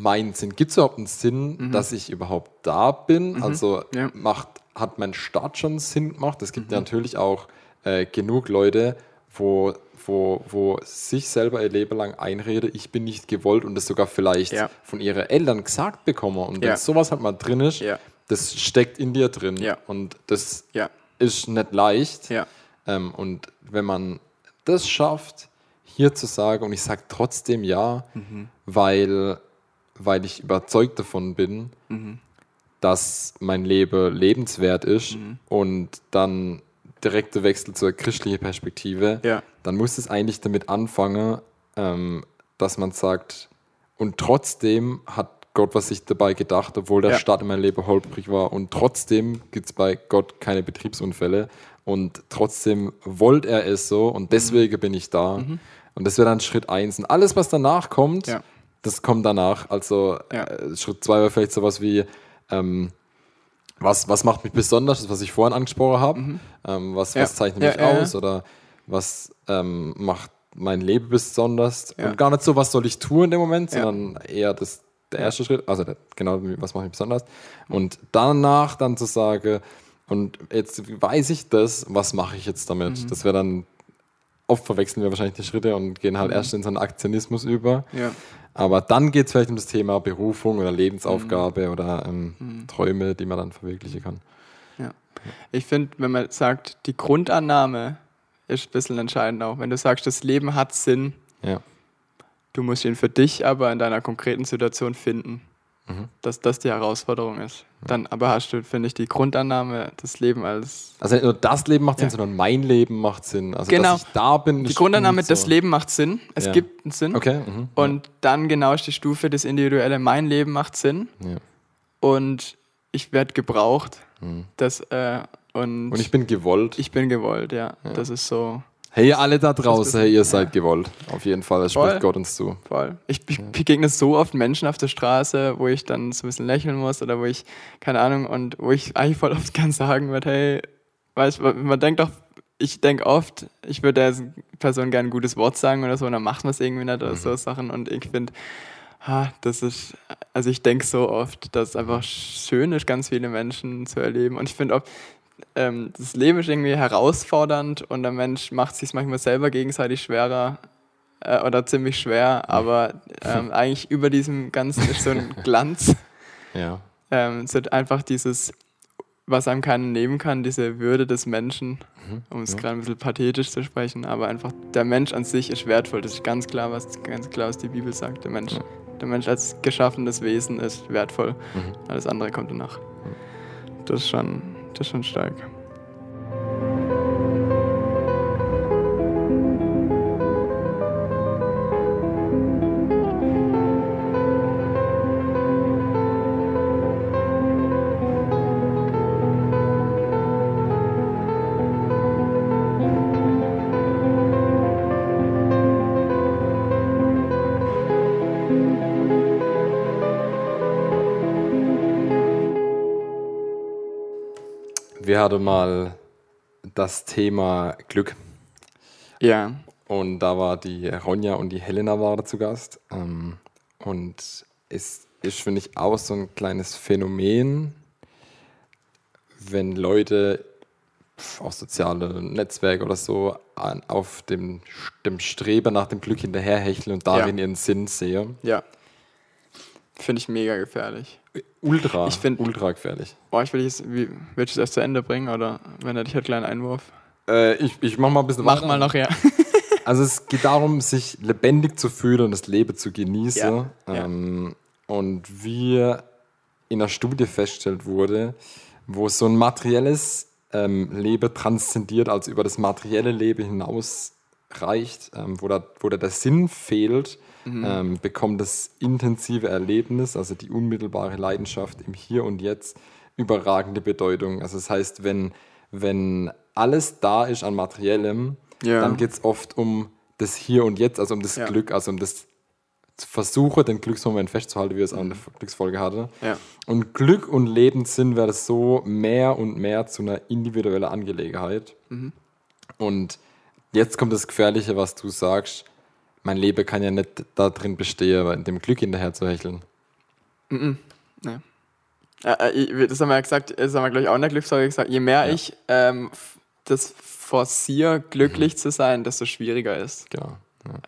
[0.02, 0.56] mein Sinn?
[0.56, 3.42] Gibt es überhaupt einen Sinn, dass ich überhaupt da bin?
[3.42, 3.98] Also Mhm.
[4.00, 4.12] Ja.
[4.14, 6.42] macht, hat mein Start schon Sinn gemacht?
[6.42, 6.54] Es Mhm.
[6.56, 7.48] gibt ja natürlich auch
[7.84, 8.98] äh, genug Leute,
[9.34, 9.74] wo,
[10.06, 14.08] wo, wo sich selber ihr Leben lang einrede, ich bin nicht gewollt und das sogar
[14.08, 14.70] vielleicht Ja.
[14.84, 16.38] von ihren Eltern gesagt bekommen.
[16.40, 16.78] Und wenn Ja.
[16.78, 17.82] sowas halt mal drin ist,
[18.28, 19.58] das steckt in dir drin.
[19.88, 20.66] Und das
[21.20, 22.30] ist nicht leicht.
[22.88, 24.20] Ähm, und wenn man
[24.66, 25.48] das schafft,
[25.86, 28.50] hier zu sagen, und ich sage trotzdem ja, Mhm.
[28.66, 29.38] weil,
[30.00, 32.20] weil ich überzeugt davon bin, Mhm.
[32.82, 35.40] dass mein Leben lebenswert ist Mhm.
[35.50, 36.62] und dann
[37.04, 39.44] direkter Wechsel zur christlichen Perspektive, Ja.
[39.64, 41.40] dann muss es eigentlich damit anfangen,
[41.76, 42.24] ähm,
[42.58, 43.50] dass man sagt,
[43.98, 47.18] und trotzdem hat Gott was sich dabei gedacht, obwohl der Ja.
[47.18, 48.54] Start in meinem Leben holprig war.
[48.54, 51.50] Und trotzdem gibt es bei Gott keine Betriebsunfälle.
[51.84, 55.36] Und trotzdem wollte er es so und deswegen bin ich da.
[55.96, 57.00] Und das wäre dann Schritt eins.
[57.00, 58.34] Und alles, was danach kommt, Mhm.
[58.34, 58.44] Ja.
[58.82, 59.70] Das kommt danach.
[59.70, 60.44] Also Ja.
[60.46, 62.06] äh, Schritt zwei wäre vielleicht sowas wie,
[62.50, 62.92] ähm,
[63.80, 66.20] was, was macht mich besonders, das, was ich vorhin angesprochen habe.
[66.68, 67.20] Ähm, was, Mhm.
[67.20, 67.24] Ja.
[67.24, 68.44] was zeichnet mich ja, aus oder
[68.88, 71.92] was ähm, macht mein Leben besonders.
[71.98, 75.20] Und gar nicht so, was soll ich tun in dem Moment, sondern eher das, der
[75.20, 77.24] erste Schritt, also der, genau, was macht mich besonders.
[77.70, 79.60] Und danach dann zu sagen,
[80.08, 83.04] und jetzt weiß ich das, was mache ich jetzt damit?
[83.04, 83.08] Mhm.
[83.08, 83.68] Das wäre dann,
[84.48, 87.86] oft verwechseln wir wahrscheinlich die Schritte und gehen halt erst in so einen Aktionismus über.
[87.92, 88.00] Mhm.
[88.00, 88.12] ja.
[88.54, 91.72] Aber dann geht es vielleicht um das Thema Berufung oder Lebensaufgabe Mhm.
[91.72, 94.20] oder ähm, Träume, die man dann verwirklichen kann.
[94.80, 94.90] Ja.
[95.52, 97.98] Ich finde, wenn man sagt, die Grundannahme
[98.48, 99.60] ist ein bisschen entscheidend auch.
[99.60, 101.62] Wenn du sagst, das Leben hat Sinn, Ja.
[102.54, 105.42] du musst ihn für dich aber in deiner konkreten Situation finden.
[105.88, 106.10] Mhm.
[106.22, 107.64] Dass das die Herausforderung ist.
[107.82, 110.96] Dann aber hast du, finde ich, die Grundannahme, das Leben als.
[111.00, 112.10] Also nicht nur das Leben macht Sinn, Ja.
[112.12, 113.54] sondern mein Leben macht Sinn.
[113.56, 113.94] Also Genau.
[113.94, 114.64] dass ich da bin.
[114.66, 115.48] Die Grundannahme, das so.
[115.48, 115.50] Leben.
[115.50, 116.20] Leben macht Sinn.
[116.36, 116.52] Es Ja.
[116.52, 117.16] gibt einen Sinn.
[117.16, 117.40] Okay.
[117.46, 117.70] Mhm.
[117.76, 121.08] Und dann genau ist die Stufe, das Individuelle, mein Leben macht Sinn.
[121.22, 121.38] ja.
[122.00, 122.58] Und
[122.92, 124.00] ich werde gebraucht.
[124.22, 124.46] Mhm.
[124.58, 125.20] Das, äh,
[125.54, 126.78] Und, Und ich bin gewollt.
[126.78, 127.74] ich bin gewollt, ja.
[127.96, 130.90] Das ist so hey, alle da draußen, hey, ihr seid gewollt.
[131.12, 131.90] Auf jeden Fall, das Voll.
[131.90, 132.58] spricht Gott uns zu.
[132.68, 132.98] voll.
[133.08, 136.76] Ich, begegne so oft Menschen auf der Straße, wo ich dann so ein bisschen lächeln
[136.76, 137.46] muss oder wo ich,
[137.80, 140.62] keine Ahnung, und wo ich eigentlich voll oft kann sagen würde, hey,
[141.16, 142.10] weißt du, man denkt doch,
[142.60, 146.12] ich denke oft, ich würde der Person gerne ein gutes Wort sagen oder so, und
[146.12, 147.70] dann macht man es irgendwie nicht oder so Sachen.
[147.70, 148.34] Und ich finde,
[149.02, 149.94] ha, das ist,
[150.34, 154.38] also ich denke so oft, dass es einfach schön ist, ganz viele Menschen zu erleben.
[154.38, 154.82] Und ich finde auch,
[155.56, 160.02] ähm, das Leben ist irgendwie herausfordernd und der Mensch macht es sich manchmal selber gegenseitig
[160.02, 160.60] schwerer
[161.22, 165.96] äh, oder ziemlich schwer, aber ähm, eigentlich über diesem Ganzen ist so ein Glanz.
[166.54, 166.80] Ja.
[167.12, 168.52] Ähm, es ist einfach dieses,
[169.26, 171.80] was einem keiner nehmen kann, diese Würde des Menschen,
[172.30, 172.58] um es ja.
[172.60, 176.02] gerade ein bisschen pathetisch zu sprechen, aber einfach der Mensch an sich ist wertvoll.
[176.02, 178.24] Das ist ganz klar, was ganz klar, was die Bibel sagt.
[178.24, 178.64] Der Mensch, Ja.
[179.02, 181.32] der Mensch als geschaffenes Wesen ist wertvoll.
[181.54, 181.74] Mhm.
[181.90, 182.80] Alles andere kommt danach.
[183.86, 184.42] Das ist schon,
[184.80, 185.34] ist schon stark.
[215.28, 215.94] Hatten mal
[216.74, 218.16] das Thema Glück.
[219.22, 219.52] Ja,
[219.90, 222.80] Und da war die Ronja und die Helena waren zu Gast.
[222.92, 223.36] Ähm,
[223.80, 227.76] und es ist, finde ich, auch so ein kleines Phänomen,
[229.40, 230.46] wenn Leute
[231.20, 234.62] pf, auf soziale Netzwerke oder so an, auf dem,
[235.06, 237.44] dem Streben nach dem Glück hinterherhecheln und darin Ja.
[237.44, 238.38] ihren Sinn sehen.
[238.44, 238.64] ja.
[240.00, 241.20] Finde ich mega gefährlich.
[241.62, 243.16] Ultra, Ich find- ultra gefährlich.
[243.32, 246.04] Oh, ich will jetzt, wie, willst du es erst zu Ende bringen oder wenn er
[246.04, 246.82] dich hat, kleinen Einwurf?
[247.30, 248.68] Äh, ich, ich mach mal ein bisschen Mach weiter.
[248.68, 249.08] mal noch, ja.
[249.86, 253.42] Also es geht darum, sich lebendig zu fühlen und das Leben zu genießen.
[253.42, 254.04] Ja, ja.
[254.04, 254.54] Ähm,
[254.88, 255.78] und wie
[256.68, 258.34] in einer Studie festgestellt wurde,
[258.86, 264.12] wo so ein materielles ähm, Leben transzendiert, also über das materielle Leben hinaus
[264.52, 267.64] reicht, ähm, wo, da, wo da der Sinn fehlt, Mhm.
[267.66, 272.76] ähm, bekommt das intensive Erlebnis, also die unmittelbare Leidenschaft im Hier und Jetzt,
[273.16, 274.42] überragende Bedeutung.
[274.42, 275.32] Also das heißt, wenn,
[275.72, 278.82] wenn alles da ist an Materiellem, Ja.
[278.82, 281.46] dann geht es oft um das Hier und Jetzt, also um das Ja.
[281.46, 282.28] Glück, also um das
[283.00, 286.10] Versuche, den Glücksmoment festzuhalten, wie wir es auch in der Glücksfolge hatten.
[286.22, 286.38] Ja.
[286.66, 291.76] Und Glück und Lebenssinn wird so mehr und mehr zu einer individuellen Angelegenheit.
[291.90, 292.12] Mhm.
[292.78, 293.20] Und
[293.74, 295.66] jetzt kommt das Gefährliche, was du sagst.
[296.24, 299.62] Mein Leben kann ja nicht darin bestehen, in dem Glück hinterher zu hecheln.
[300.50, 301.38] Nee.
[302.24, 304.30] Äh, äh, ich- das haben wir ja gesagt, das haben wir gleich auch in der
[304.30, 305.34] Glücksfolge gesagt, je mehr Ja.
[305.34, 306.10] ich ähm,
[306.66, 310.10] das forciere, glücklich zu sein, desto schwieriger ist.
[310.10, 310.38] Genau.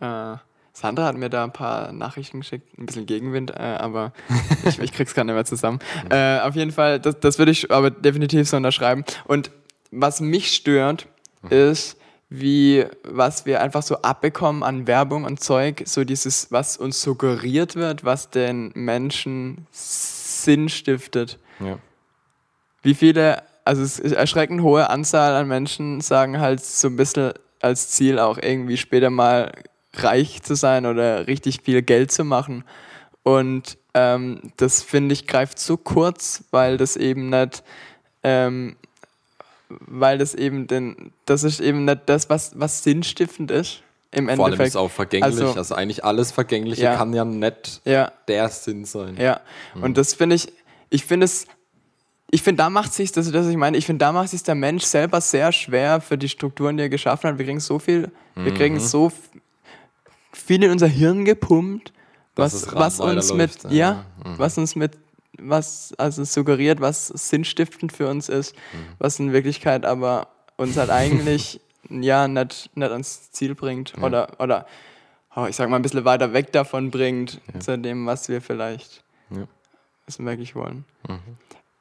[0.01, 0.33] Ja.
[0.33, 0.37] Äh,
[0.73, 4.13] Sandra hat mir da ein paar Nachrichten geschickt, ein bisschen Gegenwind, äh, aber
[4.65, 5.79] ich, ich krieg's gerade nicht mehr zusammen.
[6.09, 9.03] Äh, auf jeden Fall, das, das würde ich aber definitiv so unterschreiben.
[9.25, 9.51] Und
[9.91, 11.07] was mich stört,
[11.49, 11.97] ist,
[12.29, 17.75] wie, was wir einfach so abbekommen an Werbung und Zeug, so dieses, was uns suggeriert
[17.75, 21.39] wird, was den Menschen Sinn stiftet.
[21.59, 21.79] Ja.
[22.83, 27.33] Wie viele, also es ist erschreckend hohe Anzahl an Menschen sagen halt so ein bisschen
[27.61, 29.51] als Ziel auch irgendwie später mal
[29.95, 32.63] reich zu sein oder richtig viel Geld zu machen.
[33.23, 37.63] Und ähm, das finde ich greift zu kurz, weil das eben nicht,
[38.23, 38.77] ähm,
[39.69, 43.83] weil das eben den, das ist eben nicht das, was, was sinnstiftend ist.
[44.11, 44.69] Im Vor allem ist Endeffekt.
[44.69, 45.23] es auch vergänglich.
[45.41, 46.95] Also, Also- eigentlich alles Vergängliche Ja.
[46.95, 48.11] kann ja nicht ja.
[48.27, 49.17] der Sinn sein.
[49.17, 49.41] Ja,
[49.79, 50.51] und das finde ich,
[50.89, 51.45] ich finde es,
[52.31, 54.55] ich finde, da macht sich das, das ich meine, ich finde, da macht sich der
[54.55, 57.37] Mensch selber sehr schwer für die Strukturen, die er geschaffen hat.
[57.37, 59.13] Wir kriegen so viel, wir kriegen so f-
[60.33, 61.91] viel in unser Hirn gepumpt,
[62.35, 64.37] was, was uns mit, weiterläuft, ja, ja.
[64.37, 64.97] was uns mit,
[65.41, 68.55] was also suggeriert, was sinnstiftend für uns ist,
[68.97, 74.65] was in Wirklichkeit aber uns halt eigentlich ja nicht, nicht ans Ziel bringt oder, oder
[75.35, 79.03] oh, ich sag mal ein bisschen weiter weg davon bringt, zu dem, was wir vielleicht
[79.29, 79.47] Ja.
[80.17, 80.85] wirklich wollen.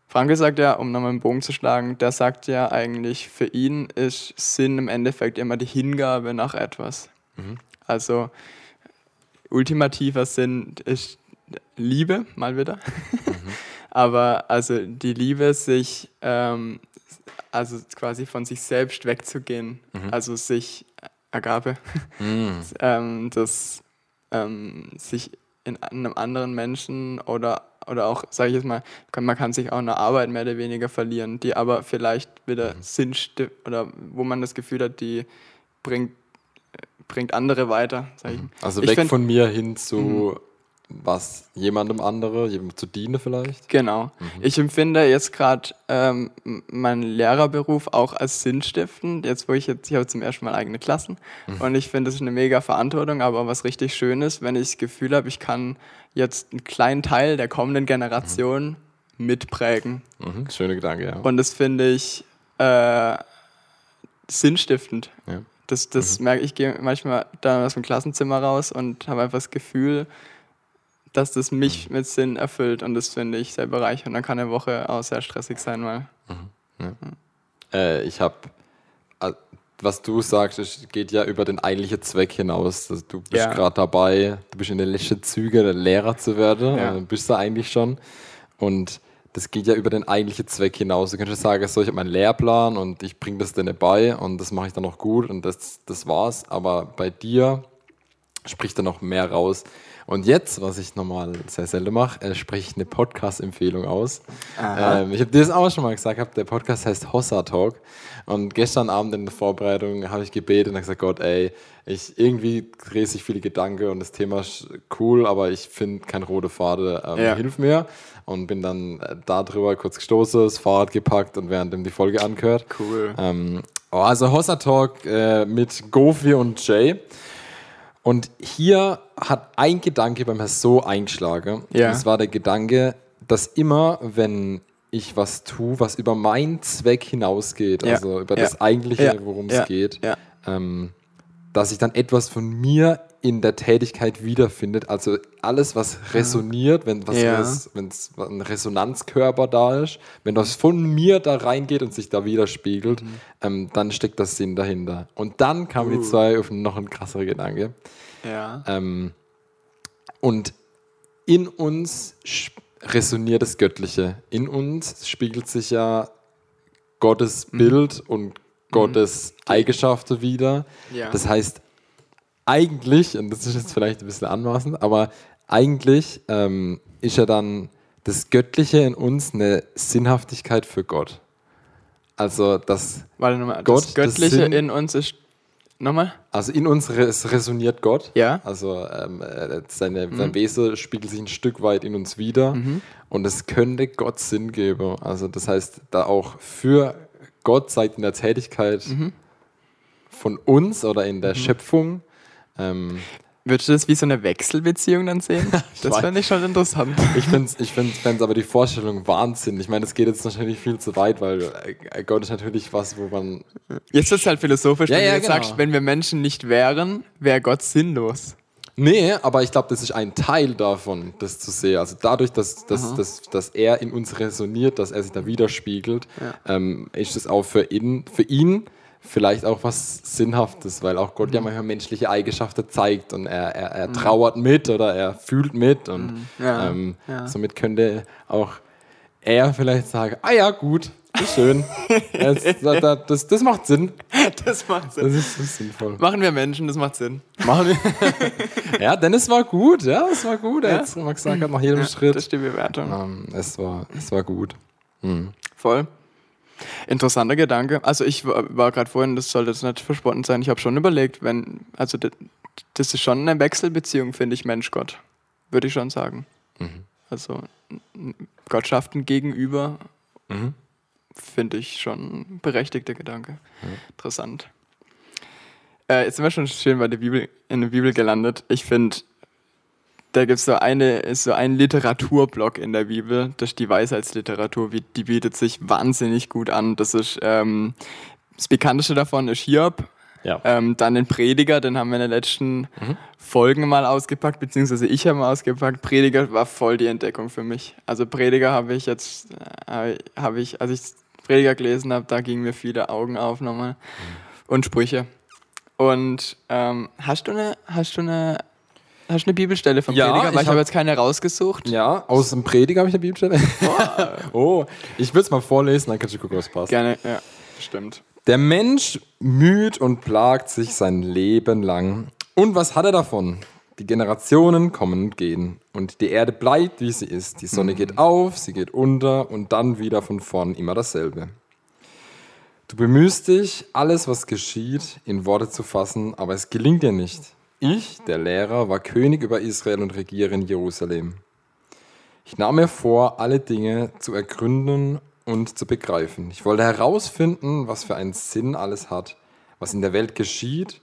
[0.07, 3.89] Franke sagt ja, um nochmal einen Bogen zu schlagen, der sagt ja eigentlich, für ihn
[3.95, 7.11] ist Sinn im Endeffekt immer die Hingabe nach etwas.
[7.87, 8.31] Also
[9.51, 11.19] ultimativer Sinn ist
[11.77, 12.79] Liebe, mal wieder.
[13.91, 16.81] Aber also die Liebe, sich ähm,
[17.51, 19.81] also quasi von sich selbst wegzugehen,
[20.11, 20.85] also sich
[21.31, 21.77] Agape,
[22.81, 23.83] ähm, das
[24.31, 25.31] ähm, sich
[25.65, 28.83] in einem anderen Menschen oder oder auch, sage ich jetzt mal,
[29.19, 32.75] man kann sich auch in der Arbeit mehr oder weniger verlieren, die aber vielleicht wieder
[32.75, 32.83] mhm.
[32.83, 33.15] Sinn
[33.67, 35.25] oder wo man das Gefühl hat, die
[35.83, 36.13] bringt,
[37.07, 38.09] bringt andere weiter.
[38.17, 38.43] Sag ich.
[38.43, 38.51] Mhm.
[38.61, 40.37] Also weg find, von mir hin zu mhm
[40.91, 43.69] was jemandem andere, jemandem zu dienen vielleicht?
[43.69, 44.11] Genau.
[44.19, 44.31] Mhm.
[44.41, 46.31] Ich empfinde jetzt gerade ähm,
[46.69, 49.27] meinen Lehrerberuf auch als sinnstiftend.
[49.27, 51.61] Jetzt, wo ich jetzt, ich habe zum ersten Mal eigene Klassen mhm.
[51.61, 54.63] und ich finde, das ist eine mega Verantwortung, aber was richtig schön ist, wenn ich
[54.63, 55.77] das Gefühl habe, ich kann
[56.15, 58.77] jetzt einen kleinen Teil der kommenden Generation
[59.19, 59.27] mhm.
[59.27, 60.03] mitprägen.
[60.19, 60.49] Mhm.
[60.51, 61.17] Schöne Gedanke, ja.
[61.17, 62.25] Und das finde ich
[62.57, 63.17] äh,
[64.27, 65.11] sinnstiftend.
[65.27, 65.43] Ja.
[65.67, 66.25] Das, das mhm.
[66.25, 70.07] merke ich, gehe manchmal da aus dem Klassenzimmer raus und habe einfach das Gefühl,
[71.13, 71.97] dass das mich mhm.
[71.97, 74.15] mit Sinn erfüllt und das finde ich sehr bereichernd.
[74.15, 76.09] Dann kann eine Woche auch sehr stressig sein mal.
[76.29, 76.51] Mhm.
[76.81, 76.93] Ja.
[77.73, 78.37] Äh, ich habe,
[79.81, 82.91] was du sagst, geht ja über den eigentlichen Zweck hinaus.
[82.91, 83.53] Also du bist ja.
[83.53, 86.77] gerade dabei, du bist in den letzten Zügen, der Lehrer zu werden.
[86.77, 86.91] Ja.
[86.91, 87.99] Also bist du eigentlich schon.
[88.59, 89.01] Und
[89.33, 91.13] das geht ja über den eigentlichen Zweck hinaus.
[91.13, 94.39] Du könntest sagen, so, ich habe meinen Lehrplan und ich bringe das denen bei und
[94.39, 96.49] das mache ich dann noch gut und das, das war's.
[96.49, 97.63] Aber bei dir
[98.47, 99.65] spricht da noch mehr raus.
[100.09, 104.23] Und jetzt, was ich normal sehr selten mache, äh, spreche ich eine Podcast-Empfehlung aus.
[104.59, 107.75] Ähm, ich habe dir das auch schon mal gesagt, der Podcast heißt Hossa Talk.
[108.25, 111.53] Und gestern Abend in der Vorbereitung habe ich gebetet und gesagt, Gott, ey,
[111.85, 114.69] ich irgendwie drehe sich viele Gedanken und das Thema ist
[114.99, 117.35] cool, aber ich finde kein rote Faden, ähm, ja.
[117.35, 117.85] hilf mir.
[118.25, 122.65] Und bin dann äh, darüber kurz gestoßen, das Fahrrad gepackt und währenddem die Folge angehört.
[122.81, 123.15] Cool.
[123.19, 123.61] Ähm,
[123.93, 126.99] oh, also Hossa Talk äh, mit Gofi und Jay.
[128.09, 131.65] Und hier hat ein Gedanke beim Herrn so eingeschlagen.
[131.75, 131.91] Ja.
[131.91, 132.95] Das war der Gedanke,
[133.27, 137.97] dass immer, wenn ich was tue, was über meinen Zweck hinausgeht, ja.
[137.97, 138.45] also über ja.
[138.45, 140.01] das Eigentliche, worum es geht,
[140.47, 140.95] ähm,
[141.53, 144.89] dass ich dann etwas von mir in der Tätigkeit wiederfindet.
[144.89, 147.39] Also alles, was resoniert, wenn was, ja.
[147.41, 152.25] was wenn ein Resonanzkörper da ist, wenn das von mir da reingeht und sich da
[152.25, 153.15] widerspiegelt, mhm.
[153.43, 155.09] ähm, dann steckt das Sinn dahinter.
[155.15, 155.99] Und dann kamen uh.
[155.99, 157.75] die zwei auf noch ein krasserer Gedanke.
[158.25, 158.63] Ja.
[158.67, 159.13] Ähm,
[160.21, 160.55] und
[161.27, 162.15] in uns
[162.83, 164.23] resoniert das Göttliche.
[164.31, 166.09] In uns spiegelt sich ja
[167.01, 167.59] Gottes mhm.
[167.59, 168.35] Bild und
[168.71, 169.53] Gottes mhm.
[169.53, 170.67] Eigenschaften wieder.
[170.93, 171.11] Ja.
[171.11, 171.61] Das heißt,
[172.49, 175.11] eigentlich, und das ist jetzt vielleicht ein bisschen anmaßend, aber
[175.47, 177.69] eigentlich ähm, ist ja dann
[178.05, 181.21] das Göttliche in uns eine Sinnhaftigkeit für Gott.
[182.17, 185.15] Also das, Warte nochmal, Gott, das Göttliche das in uns ist
[185.81, 186.13] Nochmal?
[186.33, 188.11] Also in uns resoniert Gott.
[188.17, 188.41] Ja.
[188.43, 190.17] Also ähm, äh, seine, mhm.
[190.17, 192.55] sein Wesen spiegelt sich ein Stück weit in uns wieder.
[192.55, 192.81] Mhm.
[193.09, 194.97] Und es könnte Gott Sinn geben.
[195.01, 196.97] Also das heißt, da auch für
[197.45, 199.13] Gott seid in der Tätigkeit mhm.
[200.11, 201.39] von uns oder in der mhm.
[201.39, 202.03] Schöpfung
[202.59, 202.99] ähm,
[203.49, 205.47] Würdest du das wie so eine Wechselbeziehung dann sehen?
[205.83, 206.97] Das fände ich schon interessant.
[207.17, 209.61] Ich finde es ich find's aber die Vorstellung Wahnsinn.
[209.61, 211.43] Ich meine, das geht jetzt natürlich viel zu weit, weil
[211.93, 213.45] äh, Gott ist natürlich was, wo man.
[213.93, 215.37] Jetzt ist es halt philosophisch, ja, wenn ja, du jetzt genau.
[215.37, 218.37] sagst, wenn wir Menschen nicht wären, wäre Gott sinnlos.
[218.75, 221.79] Nee, aber ich glaube, das ist ein Teil davon, das zu sehen.
[221.79, 226.07] Also dadurch, dass, dass, dass, dass er in uns resoniert, dass er sich da widerspiegelt,
[226.21, 226.55] ja.
[226.57, 228.67] ähm, ist es auch für ihn, für ihn
[229.01, 231.35] vielleicht auch was Sinnhaftes, weil auch Gott mhm.
[231.35, 233.93] ja manchmal menschliche Eigenschaften zeigt und er, er, er mhm.
[233.95, 236.27] trauert mit oder er fühlt mit und mhm.
[236.39, 237.27] ja, ähm, ja.
[237.27, 238.53] somit könnte auch
[239.21, 241.65] er vielleicht sagen, ah ja, gut, ist schön.
[242.13, 242.45] das,
[243.07, 243.93] das, das, macht Sinn.
[244.45, 245.05] Das macht Sinn.
[245.05, 245.97] Das ist, das ist, sinnvoll.
[245.99, 247.21] Machen wir Menschen, das macht Sinn.
[247.45, 248.81] Machen wir.
[248.81, 250.65] ja, denn es war gut, ja, es war gut.
[250.65, 250.77] Ja?
[250.77, 252.15] Jetzt, man gesagt hat, nach jedem ja, Schritt.
[252.15, 252.93] Das ist die Bewertung.
[252.93, 254.55] Ähm, es, war, es war gut.
[255.03, 255.31] Mhm.
[255.57, 255.87] Voll.
[256.87, 257.83] Interessanter Gedanke.
[257.85, 260.77] Also ich war, war gerade vorhin, das soll jetzt nicht verspottend sein, ich habe schon
[260.77, 262.13] überlegt, wenn, also das,
[262.75, 264.99] das ist schon eine Wechselbeziehung, finde ich, Mensch-Gott.
[265.51, 266.27] Würde ich schon sagen.
[266.59, 266.85] Mhm.
[267.11, 267.43] Also
[268.49, 269.79] Gottschaften gegenüber
[270.29, 270.55] mhm.
[271.15, 273.39] finde ich schon ein berechtigter Gedanke.
[273.63, 273.69] Mhm.
[273.91, 274.51] Interessant.
[275.91, 278.45] Äh, jetzt sind wir schon schön bei der Bibel, in der Bibel gelandet.
[278.49, 278.99] Ich finde,
[280.19, 284.71] da gibt es so, eine, so einen Literaturblock in der Bibel, das ist die Weisheitsliteratur,
[284.71, 286.75] die bietet sich wahnsinnig gut an.
[286.75, 287.75] Das ist ähm,
[288.37, 289.85] das bekannteste davon ist Hiob.
[290.25, 290.41] Ja.
[290.43, 292.97] Ähm, dann den Prediger, den haben wir in den letzten mhm.
[293.17, 295.83] Folgen mal ausgepackt, beziehungsweise ich habe mal ausgepackt.
[295.83, 297.77] Prediger war voll die Entdeckung für mich.
[297.87, 299.29] Also Prediger habe ich jetzt,
[299.67, 300.81] äh, habe ich, als ich
[301.25, 303.71] Prediger gelesen habe, da gingen mir viele Augen auf nochmal.
[303.71, 303.77] Mhm.
[304.49, 305.07] Und Sprüche.
[305.77, 308.39] Und ähm, hast du eine, hast du eine
[309.09, 310.25] Hast du eine Bibelstelle vom ja, Prediger?
[310.25, 311.67] Weil ich, ich habe hab jetzt keine rausgesucht.
[311.69, 313.41] Ja, aus dem Prediger habe ich eine Bibelstelle.
[314.33, 314.67] oh,
[314.99, 316.69] ich will es mal vorlesen, dann kannst du gucken, was passt.
[316.69, 317.21] Gerne, ja,
[317.59, 318.03] stimmt.
[318.27, 322.09] Der Mensch müht und plagt sich sein Leben lang.
[322.35, 323.39] Und was hat er davon?
[323.79, 327.41] Die Generationen kommen und gehen und die Erde bleibt, wie sie ist.
[327.41, 331.29] Die Sonne geht auf, sie geht unter und dann wieder von vorn immer dasselbe.
[332.67, 337.23] Du bemühst dich, alles, was geschieht, in Worte zu fassen, aber es gelingt dir nicht.
[337.61, 341.15] Ich, der Lehrer, war König über Israel und regiere in Jerusalem.
[342.25, 346.31] Ich nahm mir vor, alle Dinge zu ergründen und zu begreifen.
[346.31, 349.17] Ich wollte herausfinden, was für einen Sinn alles hat,
[349.59, 350.81] was in der Welt geschieht,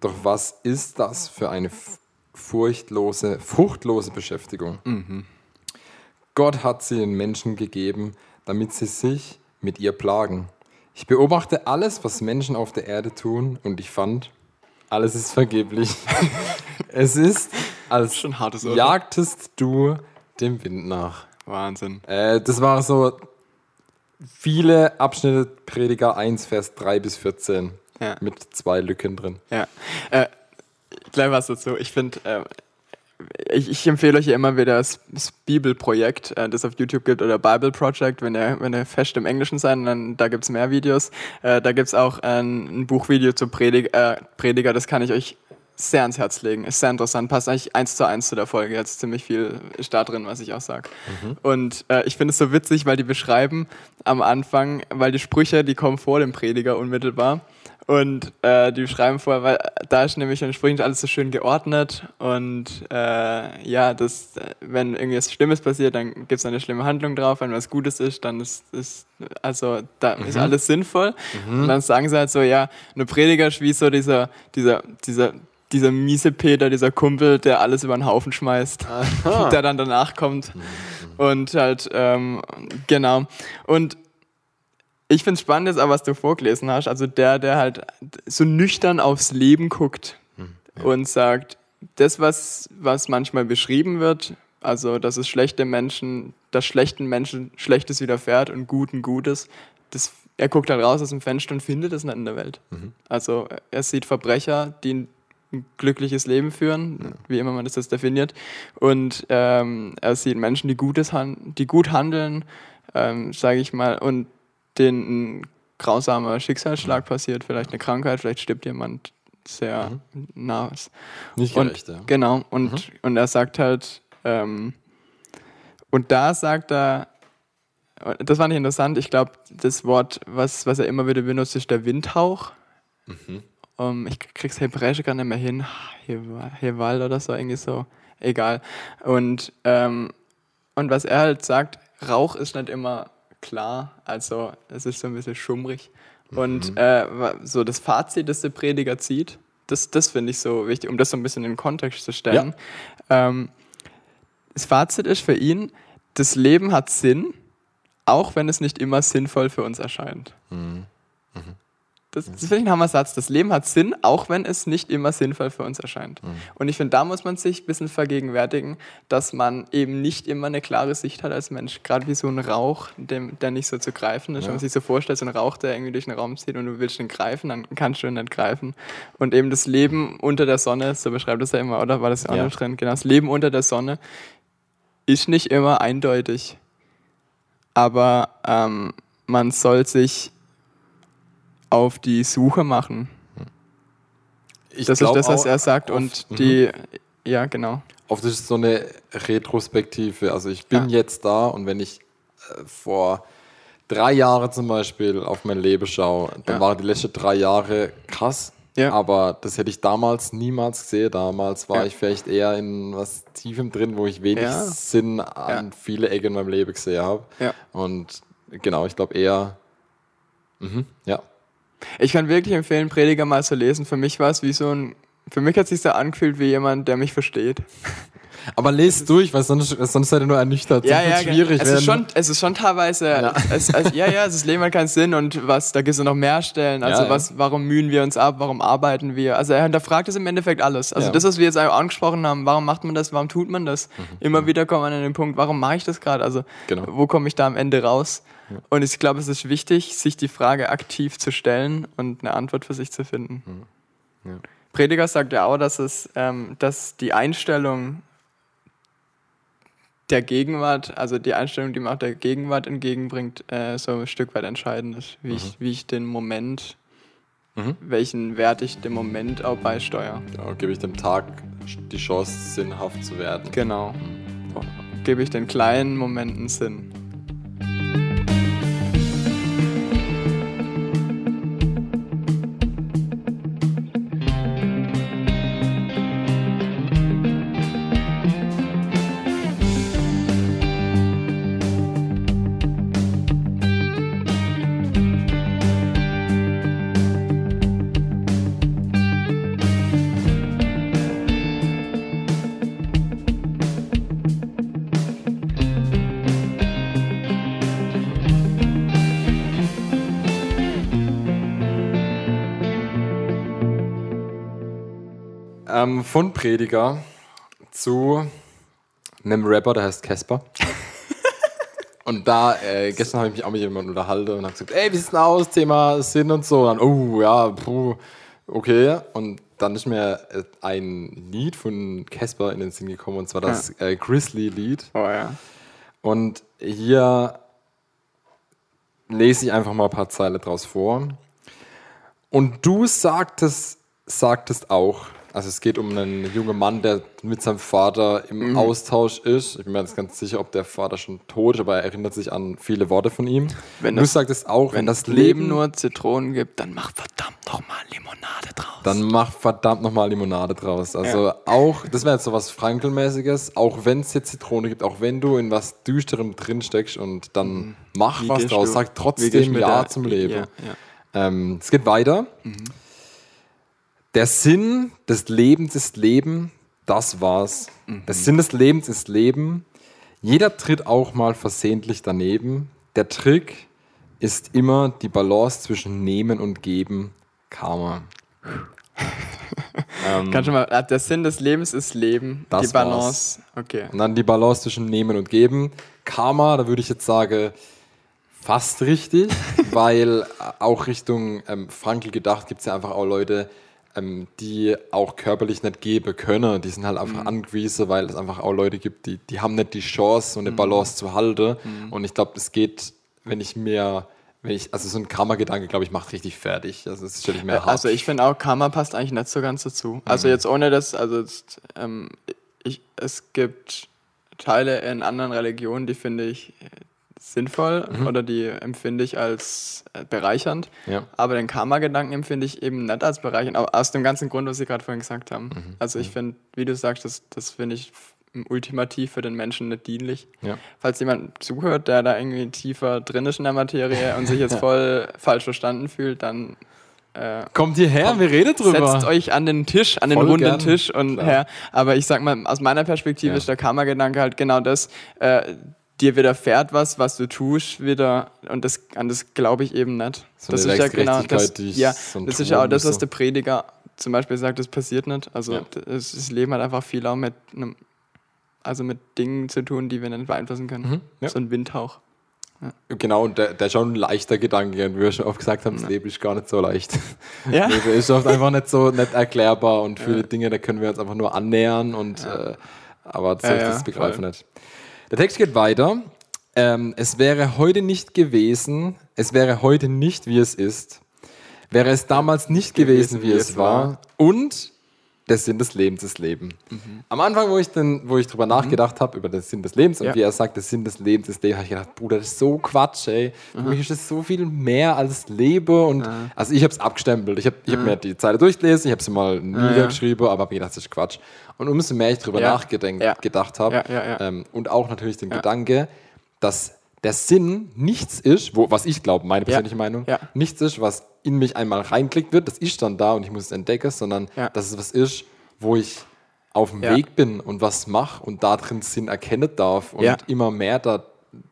[0.00, 1.70] doch was ist das für eine
[2.34, 4.78] furchtlose, fruchtlose Beschäftigung?
[4.84, 5.24] Mhm.
[6.34, 10.48] Gott hat sie den Menschen gegeben, damit sie sich mit ihr plagen.
[10.94, 14.30] Ich beobachte alles, was Menschen auf der Erde tun, und ich fand,
[14.92, 15.96] alles ist vergeblich.
[16.88, 17.50] es ist,
[17.88, 19.96] als Schon hartes jagtest du
[20.40, 21.26] dem Wind nach.
[21.46, 22.02] Wahnsinn.
[22.04, 23.18] Äh, das war so
[24.38, 27.72] viele Abschnitte Prediger 1, Vers 3 bis 14.
[28.00, 28.16] Ja.
[28.20, 29.38] Mit zwei Lücken drin.
[29.50, 29.66] Ja.
[30.10, 30.26] Äh,
[31.12, 31.76] gleich was dazu.
[31.76, 32.44] Ich finde, äh,
[33.50, 37.22] ich, ich, empfehle euch ja immer wieder das, das Bibelprojekt, äh, das auf YouTube gibt,
[37.22, 40.50] oder Bible Project, wenn ihr, wenn ihr fest im Englischen seid, dann da gibt es
[40.50, 41.10] mehr Videos.
[41.42, 45.12] Äh, da gibt es auch ein, ein, Buchvideo zu Predig, äh, Prediger, das kann ich
[45.12, 45.36] euch
[45.76, 46.64] sehr ans Herz legen.
[46.64, 48.74] Ist sehr interessant, passt eigentlich eins zu eins zu der Folge.
[48.74, 50.88] Jetzt ziemlich viel ist da drin, was ich auch sage.
[51.22, 51.36] Mhm.
[51.42, 53.66] Und äh, ich finde es so witzig, weil die beschreiben
[54.04, 57.40] am Anfang, weil die Sprüche, die kommen vor dem Prediger unmittelbar.
[57.86, 62.66] Und äh, die schreiben vor, weil da ist nämlich entsprechend alles so schön geordnet und
[62.92, 67.50] äh, ja, das, wenn irgendwas Schlimmes passiert, dann gibt es eine schlimme Handlung drauf, wenn
[67.50, 69.06] was Gutes ist, dann ist, ist
[69.42, 70.26] also da mhm.
[70.26, 71.14] ist alles sinnvoll.
[71.48, 71.62] Mhm.
[71.62, 75.32] Und dann sagen sie halt so, ja, eine Prediger ist wie so dieser, dieser, dieser,
[75.72, 78.86] dieser miese Peter, dieser Kumpel, der alles über den Haufen schmeißt,
[79.24, 79.48] Aha.
[79.50, 80.54] der dann danach kommt.
[80.54, 80.62] Mhm.
[81.16, 82.42] Und halt, ähm,
[82.86, 83.26] genau.
[83.66, 83.96] Und
[85.12, 86.88] ich finde es spannend, jetzt aber was du vorgelesen hast.
[86.88, 87.82] Also der, der halt
[88.26, 90.48] so nüchtern aufs Leben guckt hm,
[90.78, 90.84] ja.
[90.84, 91.58] und sagt,
[91.96, 98.00] das, was, was manchmal beschrieben wird, also dass es schlechte Menschen, dass schlechten Menschen Schlechtes
[98.00, 99.48] widerfährt und Guten Gutes,
[99.90, 102.60] das, er guckt halt raus aus dem Fenster und findet es nicht in der Welt.
[102.70, 102.92] Mhm.
[103.08, 104.94] Also er sieht Verbrecher, die
[105.52, 107.10] ein glückliches Leben führen, ja.
[107.28, 108.32] wie immer man das jetzt definiert,
[108.76, 112.46] und ähm, er sieht Menschen, die, Gutes die gut handeln,
[112.94, 114.26] ähm, sage ich mal, und
[114.78, 115.46] denen ein
[115.78, 119.12] grausamer Schicksalsschlag passiert, vielleicht eine Krankheit, vielleicht stirbt jemand
[119.46, 120.28] sehr mhm.
[120.34, 120.90] nahes.
[121.36, 122.02] Nicht gerecht, und, ja.
[122.06, 122.98] Genau, und, mhm.
[123.02, 124.74] und er sagt halt, ähm,
[125.90, 127.08] und da sagt er,
[128.18, 131.70] das fand ich interessant, ich glaube, das Wort, was, was er immer wieder benutzt, ist
[131.70, 132.52] der Windhauch.
[133.06, 133.42] Mhm.
[133.76, 135.64] Um, ich krieg's Hebräische gar nicht mehr hin,
[136.06, 137.86] Heval oder so, irgendwie so,
[138.20, 138.60] egal.
[139.02, 140.12] Und, ähm,
[140.74, 143.10] und was er halt sagt, Rauch ist nicht immer
[143.42, 143.92] klar.
[144.04, 145.90] Also es ist so ein bisschen schummrig.
[146.30, 146.76] Und mhm.
[146.78, 150.96] äh, so das Fazit, das der Prediger zieht, das, das finde ich so wichtig, um
[150.96, 152.54] das so ein bisschen in den Kontext zu stellen.
[153.10, 153.28] Ja.
[153.28, 153.50] Ähm,
[154.54, 155.70] das Fazit ist für ihn,
[156.14, 157.34] das Leben hat Sinn,
[158.06, 160.34] auch wenn es nicht immer sinnvoll für uns erscheint.
[160.50, 160.58] Mhm.
[160.58, 160.86] Mhm.
[162.12, 163.14] Das, das finde ich ein Hammer-Satz.
[163.14, 166.22] Das Leben hat Sinn, auch wenn es nicht immer sinnvoll für uns erscheint.
[166.22, 166.28] Mhm.
[166.56, 168.76] Und ich finde, da muss man sich ein bisschen vergegenwärtigen,
[169.08, 171.82] dass man eben nicht immer eine klare Sicht hat als Mensch.
[171.82, 174.42] Gerade wie so ein Rauch, dem, der nicht so zu greifen ist.
[174.42, 174.48] Ja.
[174.48, 176.66] Wenn man sich so vorstellt, so ein Rauch, der irgendwie durch den Raum zieht und
[176.66, 178.74] du willst ihn greifen, dann kannst du ihn nicht greifen.
[179.18, 182.26] Und eben das Leben unter der Sonne, so beschreibt es ja immer, oder war das
[182.26, 182.44] auch ja.
[182.44, 182.76] noch drin?
[182.76, 183.98] Genau, das Leben unter der Sonne
[185.06, 186.58] ist nicht immer eindeutig.
[187.72, 188.92] Aber ähm,
[189.26, 190.31] man soll sich
[191.72, 193.08] auf die Suche machen.
[194.70, 195.90] Ich das ist das, was er sagt.
[195.90, 196.36] und mhm.
[196.36, 196.70] die,
[197.26, 197.82] ja, genau.
[198.08, 200.32] Oft ist es so eine Retrospektive.
[200.32, 200.98] Also ich bin ja.
[200.98, 202.00] jetzt da und wenn ich
[202.50, 203.24] äh, vor
[203.88, 206.60] drei Jahren zum Beispiel auf mein Leben schaue, dann ja.
[206.60, 208.52] waren die letzten drei Jahre krass.
[208.76, 208.92] Ja.
[208.92, 211.10] Aber das hätte ich damals niemals gesehen.
[211.10, 211.84] Damals war ja.
[211.84, 214.64] ich vielleicht eher in was Tiefem drin, wo ich wenig ja.
[214.64, 217.24] Sinn an viele Ecken in meinem Leben gesehen habe.
[217.72, 219.56] Und genau, ich glaube eher,
[220.58, 221.22] mhm, ja.
[221.98, 223.84] Ich kann wirklich empfehlen, Prediger mal zu lesen.
[223.84, 224.94] Für mich war es wie so ein,
[225.30, 227.62] für mich hat es sich so angefühlt wie jemand, der mich versteht.
[228.56, 230.84] Aber lest durch, weil sonst, sonst seid ihr nur ernüchtert.
[230.84, 231.60] Ja, ja, schwierig.
[231.60, 234.72] Es ist, schon, es ist schon teilweise, ja, es, es, ja, ja, das Leben hat
[234.72, 236.82] keinen Sinn und was, da gibt es noch mehr Stellen.
[236.82, 239.38] Also ja, was, warum mühen wir uns ab, warum arbeiten wir?
[239.38, 240.92] Also er hinterfragt es im Endeffekt alles.
[240.92, 243.88] Also das, was wir jetzt angesprochen haben, warum macht man das, warum tut man das?
[243.96, 244.02] Mhm.
[244.20, 246.24] Immer wieder kommt man an den Punkt, warum mache ich das gerade?
[246.24, 246.84] Also genau.
[246.88, 248.22] wo komme ich da am Ende raus?
[248.68, 252.64] Und ich glaube, es ist wichtig, sich die Frage aktiv zu stellen und eine Antwort
[252.64, 253.42] für sich zu finden.
[253.44, 254.30] Mhm.
[254.30, 254.38] Ja.
[254.72, 258.02] Prediger sagt ja auch, dass, es, ähm, dass die Einstellung
[260.10, 264.34] der Gegenwart, also die Einstellung, die man auch der Gegenwart entgegenbringt, äh, so ein Stück
[264.34, 265.36] weit entscheidend ist, wie, mhm.
[265.36, 266.76] ich, wie ich den Moment,
[267.54, 267.76] mhm.
[267.80, 270.22] welchen Wert ich dem Moment auch beisteuere.
[270.36, 271.24] Ja, gebe ich dem Tag
[271.90, 273.50] die Chance, sinnhaft zu werden.
[273.52, 273.94] Genau.
[275.04, 276.92] Gebe ich den kleinen Momenten Sinn.
[315.82, 317.02] Ähm, von Prediger
[317.72, 318.24] zu
[319.24, 320.44] einem Rapper, der heißt Casper.
[322.04, 324.92] und da, äh, gestern habe ich mich auch mit jemandem unterhalten und habe gesagt, ey,
[324.92, 326.68] wie sieht's denn aus, Thema Sinn und so.
[326.68, 327.96] Und dann, oh, ja, puh,
[328.46, 329.00] okay.
[329.12, 333.40] Und dann ist mir äh, ein Lied von Casper in den Sinn gekommen, und zwar
[333.40, 334.84] das äh, Grizzly-Lied.
[334.94, 335.34] Oh ja.
[336.00, 337.40] Und hier
[339.08, 341.08] lese ich einfach mal ein paar Zeile draus vor.
[342.30, 347.58] Und du sagtest, sagtest auch, also es geht um einen jungen Mann, der mit seinem
[347.58, 348.56] Vater im Mhm.
[348.58, 349.56] Austausch ist.
[349.58, 352.14] Ich bin mir jetzt ganz sicher, ob der Vater schon tot ist, aber er erinnert
[352.14, 353.48] sich an viele Worte von ihm.
[353.80, 356.92] Wenn du das- sagtest auch, wenn, Wenn das das Leben nur Zitronen gibt, dann mach
[356.94, 358.68] verdammt nochmal Limonade draus.
[358.84, 360.96] dann mach verdammt nochmal Limonade draus.
[360.96, 361.36] Also Ja.
[361.46, 365.20] auch, das wäre jetzt so was Frankelmäßiges, auch wenn es jetzt Zitrone gibt, auch wenn
[365.20, 368.24] du in was Düsterem drin steckst und dann mach Mhm.
[368.24, 370.32] Wie was draus, du- sag trotzdem Ja zum Leben.
[370.34, 370.74] Ja, ja.
[371.28, 372.26] Ähm, es geht weiter.
[372.42, 372.56] Mhm.
[374.14, 376.52] Der Sinn des Lebens ist Leben,
[376.84, 377.68] das war's.
[377.86, 378.04] Mhm.
[378.04, 379.64] Der Sinn des Lebens ist Leben.
[380.20, 382.70] Jeder tritt auch mal versehentlich daneben.
[382.94, 383.68] Der Trick
[384.20, 387.14] ist immer die Balance zwischen Nehmen und Geben.
[387.48, 388.02] Karma.
[390.06, 392.44] ähm, Kannst du mal, ah, der Sinn des Lebens ist Leben.
[392.52, 393.40] Die Balance.
[393.56, 393.86] Okay.
[393.90, 395.72] und dann die Balance zwischen Nehmen und Geben.
[396.04, 397.52] Karma, da würde ich jetzt sagen,
[398.42, 399.32] fast richtig,
[399.70, 400.26] weil
[400.58, 403.48] auch Richtung ähm, Frankl gedacht gibt es ja einfach auch Leute,
[403.96, 406.60] ähm, die auch körperlich nicht geben können.
[406.60, 409.74] Die sind halt einfach angewiesen, weil es einfach auch Leute gibt, die, die haben nicht
[409.74, 411.56] die Chance, so eine Balance zu halten.
[411.90, 412.92] Und ich glaube, es geht,
[413.24, 414.06] wenn ich mir,
[414.42, 416.86] wenn ich, also so ein Karma-Gedanke, glaube ich, macht richtig fertig.
[416.86, 417.68] Also das stelle ich mir hart.
[417.68, 420.02] Also ich finde auch, Karma passt eigentlich nicht so ganz dazu.
[420.04, 422.08] Also jetzt ohne das, also jetzt, ähm,
[422.64, 423.88] ich, es gibt
[424.38, 426.52] Teile in anderen Religionen, die finde ich
[427.24, 430.68] sinnvoll oder die empfinde ich als äh, bereichernd.
[430.86, 431.04] Ja.
[431.16, 434.56] Aber den Karma-Gedanken empfinde ich eben nicht als bereichernd, aber aus dem ganzen Grund, was
[434.56, 435.50] Sie gerade vorhin gesagt haben.
[435.54, 435.76] Mhm.
[435.78, 437.92] Also ich finde, wie du sagst, das, das finde ich
[438.48, 440.26] ultimativ für den Menschen nicht dienlich.
[440.40, 440.58] Ja.
[440.80, 444.56] Falls jemand zuhört, der da irgendwie tiefer drin ist in der Materie und sich jetzt
[444.58, 446.56] voll falsch verstanden fühlt, dann
[447.14, 448.90] äh, Kommt hierher, wir reden drüber.
[448.92, 451.26] setzt euch an den Tisch, an den Voll runden gern, Tisch und klar.
[451.26, 451.46] her.
[451.70, 453.38] Aber ich sag mal, aus meiner Perspektive Ja.
[453.38, 454.88] ist der Karma-Gedanke halt genau das,
[455.20, 455.54] äh,
[456.02, 460.26] dir widerfährt was, was du tust, wieder, und das, an das glaube ich eben nicht.
[460.36, 463.06] So das ist ja genau das, ja, so das ist ja auch das, was der
[463.06, 463.64] Prediger
[463.96, 465.30] zum Beispiel sagt, das passiert nicht.
[465.34, 465.60] Also Ja.
[465.86, 467.76] das, das Leben hat einfach viel auch mit einem,
[468.62, 470.90] also mit Dingen zu tun, die wir nicht beeinflussen können.
[470.90, 471.28] Mhm, ja.
[471.28, 471.98] So ein Windhauch.
[472.88, 475.80] Genau, und der, der ist schon ein leichter Gedanke, wie wir schon oft gesagt haben,
[475.80, 476.92] das Leben ist gar nicht so leicht.
[477.50, 477.68] Ja?
[477.68, 480.90] Das Leben ist oft einfach nicht so nicht erklärbar und viele Dinge, da können wir
[480.90, 482.54] uns einfach nur annähern und äh,
[483.04, 484.44] aber Ja, ja, das begreifen nicht.
[485.12, 486.00] Der Text geht weiter.
[486.56, 491.02] Ähm, es wäre heute nicht gewesen, es wäre heute nicht, wie es ist,
[491.70, 494.00] wäre es damals nicht gewesen, wie, es war.
[494.16, 494.71] Und
[495.28, 496.48] der Sinn des Lebens ist Leben.
[497.08, 500.00] Am Anfang, wo ich, dann, wo ich drüber nachgedacht habe, über den Sinn des Lebens
[500.00, 500.14] und Ja.
[500.16, 502.38] wie er sagt, der Sinn des Lebens ist Leben, habe ich gedacht, Bruder, das ist
[502.40, 503.32] so Quatsch, ey.
[503.52, 505.84] Für mich ist das so viel mehr als Leben.
[505.86, 507.38] Und also ich habe es abgestempelt.
[507.38, 510.54] Ich habe ich hab mir die Zeile durchgelesen, ich habe sie mal niedergeschrieben, aber habe
[510.54, 511.18] gedacht, das ist Quatsch.
[511.56, 512.52] Und umso mehr ich drüber Ja.
[512.54, 513.14] nachgedenkt, Ja.
[513.14, 514.20] gedacht habe, Ja, ja, ja.
[514.20, 515.86] Ähm, und auch natürlich den Gedanke,
[516.40, 520.20] dass der Sinn nichts ist, wo, was ich glaube, meine persönliche Meinung, Ja.
[520.34, 523.44] nichts ist, was in mich einmal reinklickt wird, das ist dann da und ich muss
[523.46, 524.48] es entdecken, sondern Ja.
[524.50, 525.24] dass es was ist,
[525.60, 525.98] wo ich
[526.52, 526.94] auf dem Ja.
[526.96, 530.16] Weg bin und was mache und da drin Sinn erkennen darf und Ja.
[530.26, 531.04] immer mehr da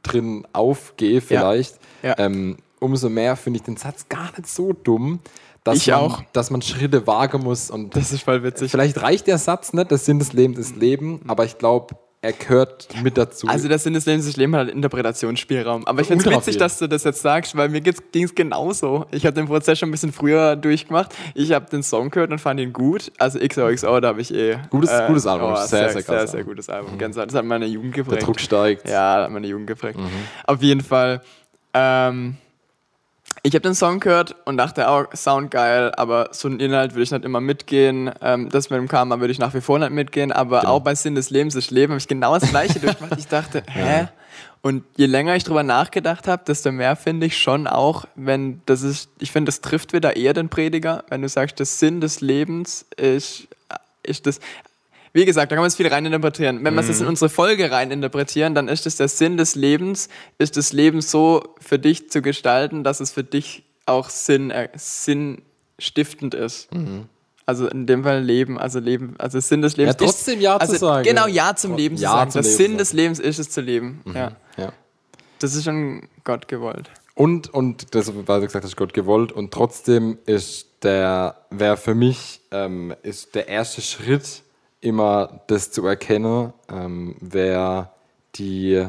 [0.03, 2.15] drin aufgehe vielleicht, Ja.
[2.19, 5.21] Ähm, umso mehr finde ich den Satz gar nicht so dumm,
[5.65, 6.23] dass, Ich man, auch.
[6.33, 8.71] dass man Schritte wagen muss und Das ist voll witzig.
[8.71, 12.33] vielleicht reicht der Satz nicht, der Sinn des Lebens ist Leben, aber ich glaube, er
[12.33, 13.47] gehört mit dazu.
[13.49, 15.87] Also der Sinn des Lebens, das Leben hat halt Interpretationsspielraum.
[15.87, 16.59] Aber ich finde es witzig, viel.
[16.59, 19.07] dass du das jetzt sagst, weil mir ging es genauso.
[19.11, 21.15] Ich habe den Prozess schon ein bisschen früher durchgemacht.
[21.35, 23.11] Ich habe den Song gehört und fand ihn gut.
[23.17, 24.59] Also XOXO, da habe ich eh...
[24.69, 25.53] Gutes- gutes Album.
[25.53, 26.99] Oh, Sehr, sehr, sehr sehr, sehr, gutes Album.
[26.99, 28.27] Ganz, das hat meine Jugend der geprägt.
[28.27, 28.87] Druck steigt.
[28.87, 29.99] Ja, das hat meine Jugend geprägt.
[30.47, 31.23] Auf jeden Fall.
[31.73, 32.37] Ähm,
[33.43, 37.05] Ich habe den Song gehört und dachte auch, Sound geil, aber so einen Inhalt würde
[37.05, 38.11] ich nicht immer mitgehen.
[38.21, 40.73] Ähm, das mit dem Karma würde ich nach wie vor nicht mitgehen, aber Genau.
[40.75, 43.19] auch bei Sinn des Lebens ist Leben habe ich genau das gleiche durchgemacht.
[43.19, 44.09] Ich dachte, hä?
[44.63, 48.83] Und je länger ich drüber nachgedacht habe, desto mehr finde ich schon auch, wenn das
[48.83, 52.21] ist, ich finde, das trifft wieder eher den Prediger, wenn du sagst, der Sinn des
[52.21, 53.49] Lebens ist,
[54.03, 54.39] ist das,
[55.13, 56.63] wie gesagt, da kann man es viel reininterpretieren.
[56.65, 57.11] Wenn wir es jetzt in Mhm.
[57.11, 60.09] unsere Folge reininterpretieren, dann ist es der Sinn des Lebens,
[60.39, 64.69] ist das Leben so für dich zu gestalten, dass es für dich auch Sinn, äh,
[64.75, 66.73] sinnstiftend ist.
[66.75, 67.07] Mhm.
[67.47, 69.97] Also in dem Fall Leben, also Leben, also Sinn des Lebens.
[69.99, 71.05] Ja, trotzdem ist, Ja zu also sagen.
[71.05, 72.31] Genau, Ja zum Leben zu Ja sagen.
[72.31, 72.79] zum Der Sinn sagen.
[72.79, 74.03] des Lebens ist es zu leben.
[74.15, 74.33] Ja.
[74.57, 74.73] Ja.
[75.41, 76.91] Das ist schon Gott gewollt.
[77.15, 79.33] Und, und das, weil du gesagt hast, Gott gewollt.
[79.33, 84.43] Und trotzdem ist der, wäre für mich, ähm, ist der erste Schritt
[84.81, 87.91] immer das zu erkennen, ähm, wäre
[88.37, 88.87] die,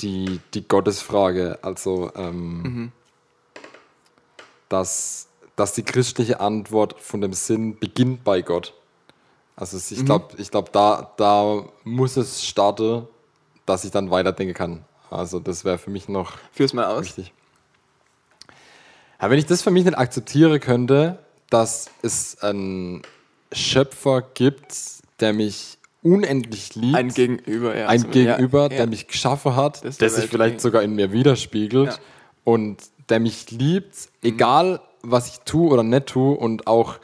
[0.00, 1.58] die, die Gottesfrage.
[1.62, 2.92] Also, ähm,
[4.68, 8.74] dass, dass die christliche Antwort von dem Sinn beginnt bei Gott.
[9.56, 13.06] Also ich glaube, ich glaub, da, da muss es starten,
[13.66, 14.84] dass ich dann weiterdenken kann.
[15.10, 17.04] Also das wäre für mich noch Führ's mal aus.
[17.04, 17.32] Richtig.
[19.22, 23.02] Ja, wenn ich das für mich nicht akzeptieren könnte, dass es einen
[23.54, 24.74] Schöpfer gibt,
[25.20, 27.86] der mich unendlich liebt, Ein Gegenüber, ja.
[27.86, 28.86] ein Gegenüber, ja, der ja.
[28.86, 31.98] mich geschaffen hat, Das der der sich vielleicht sogar in mir widerspiegelt Ja.
[32.44, 32.76] und
[33.08, 36.98] der mich liebt, egal was ich tue oder nicht tue und auch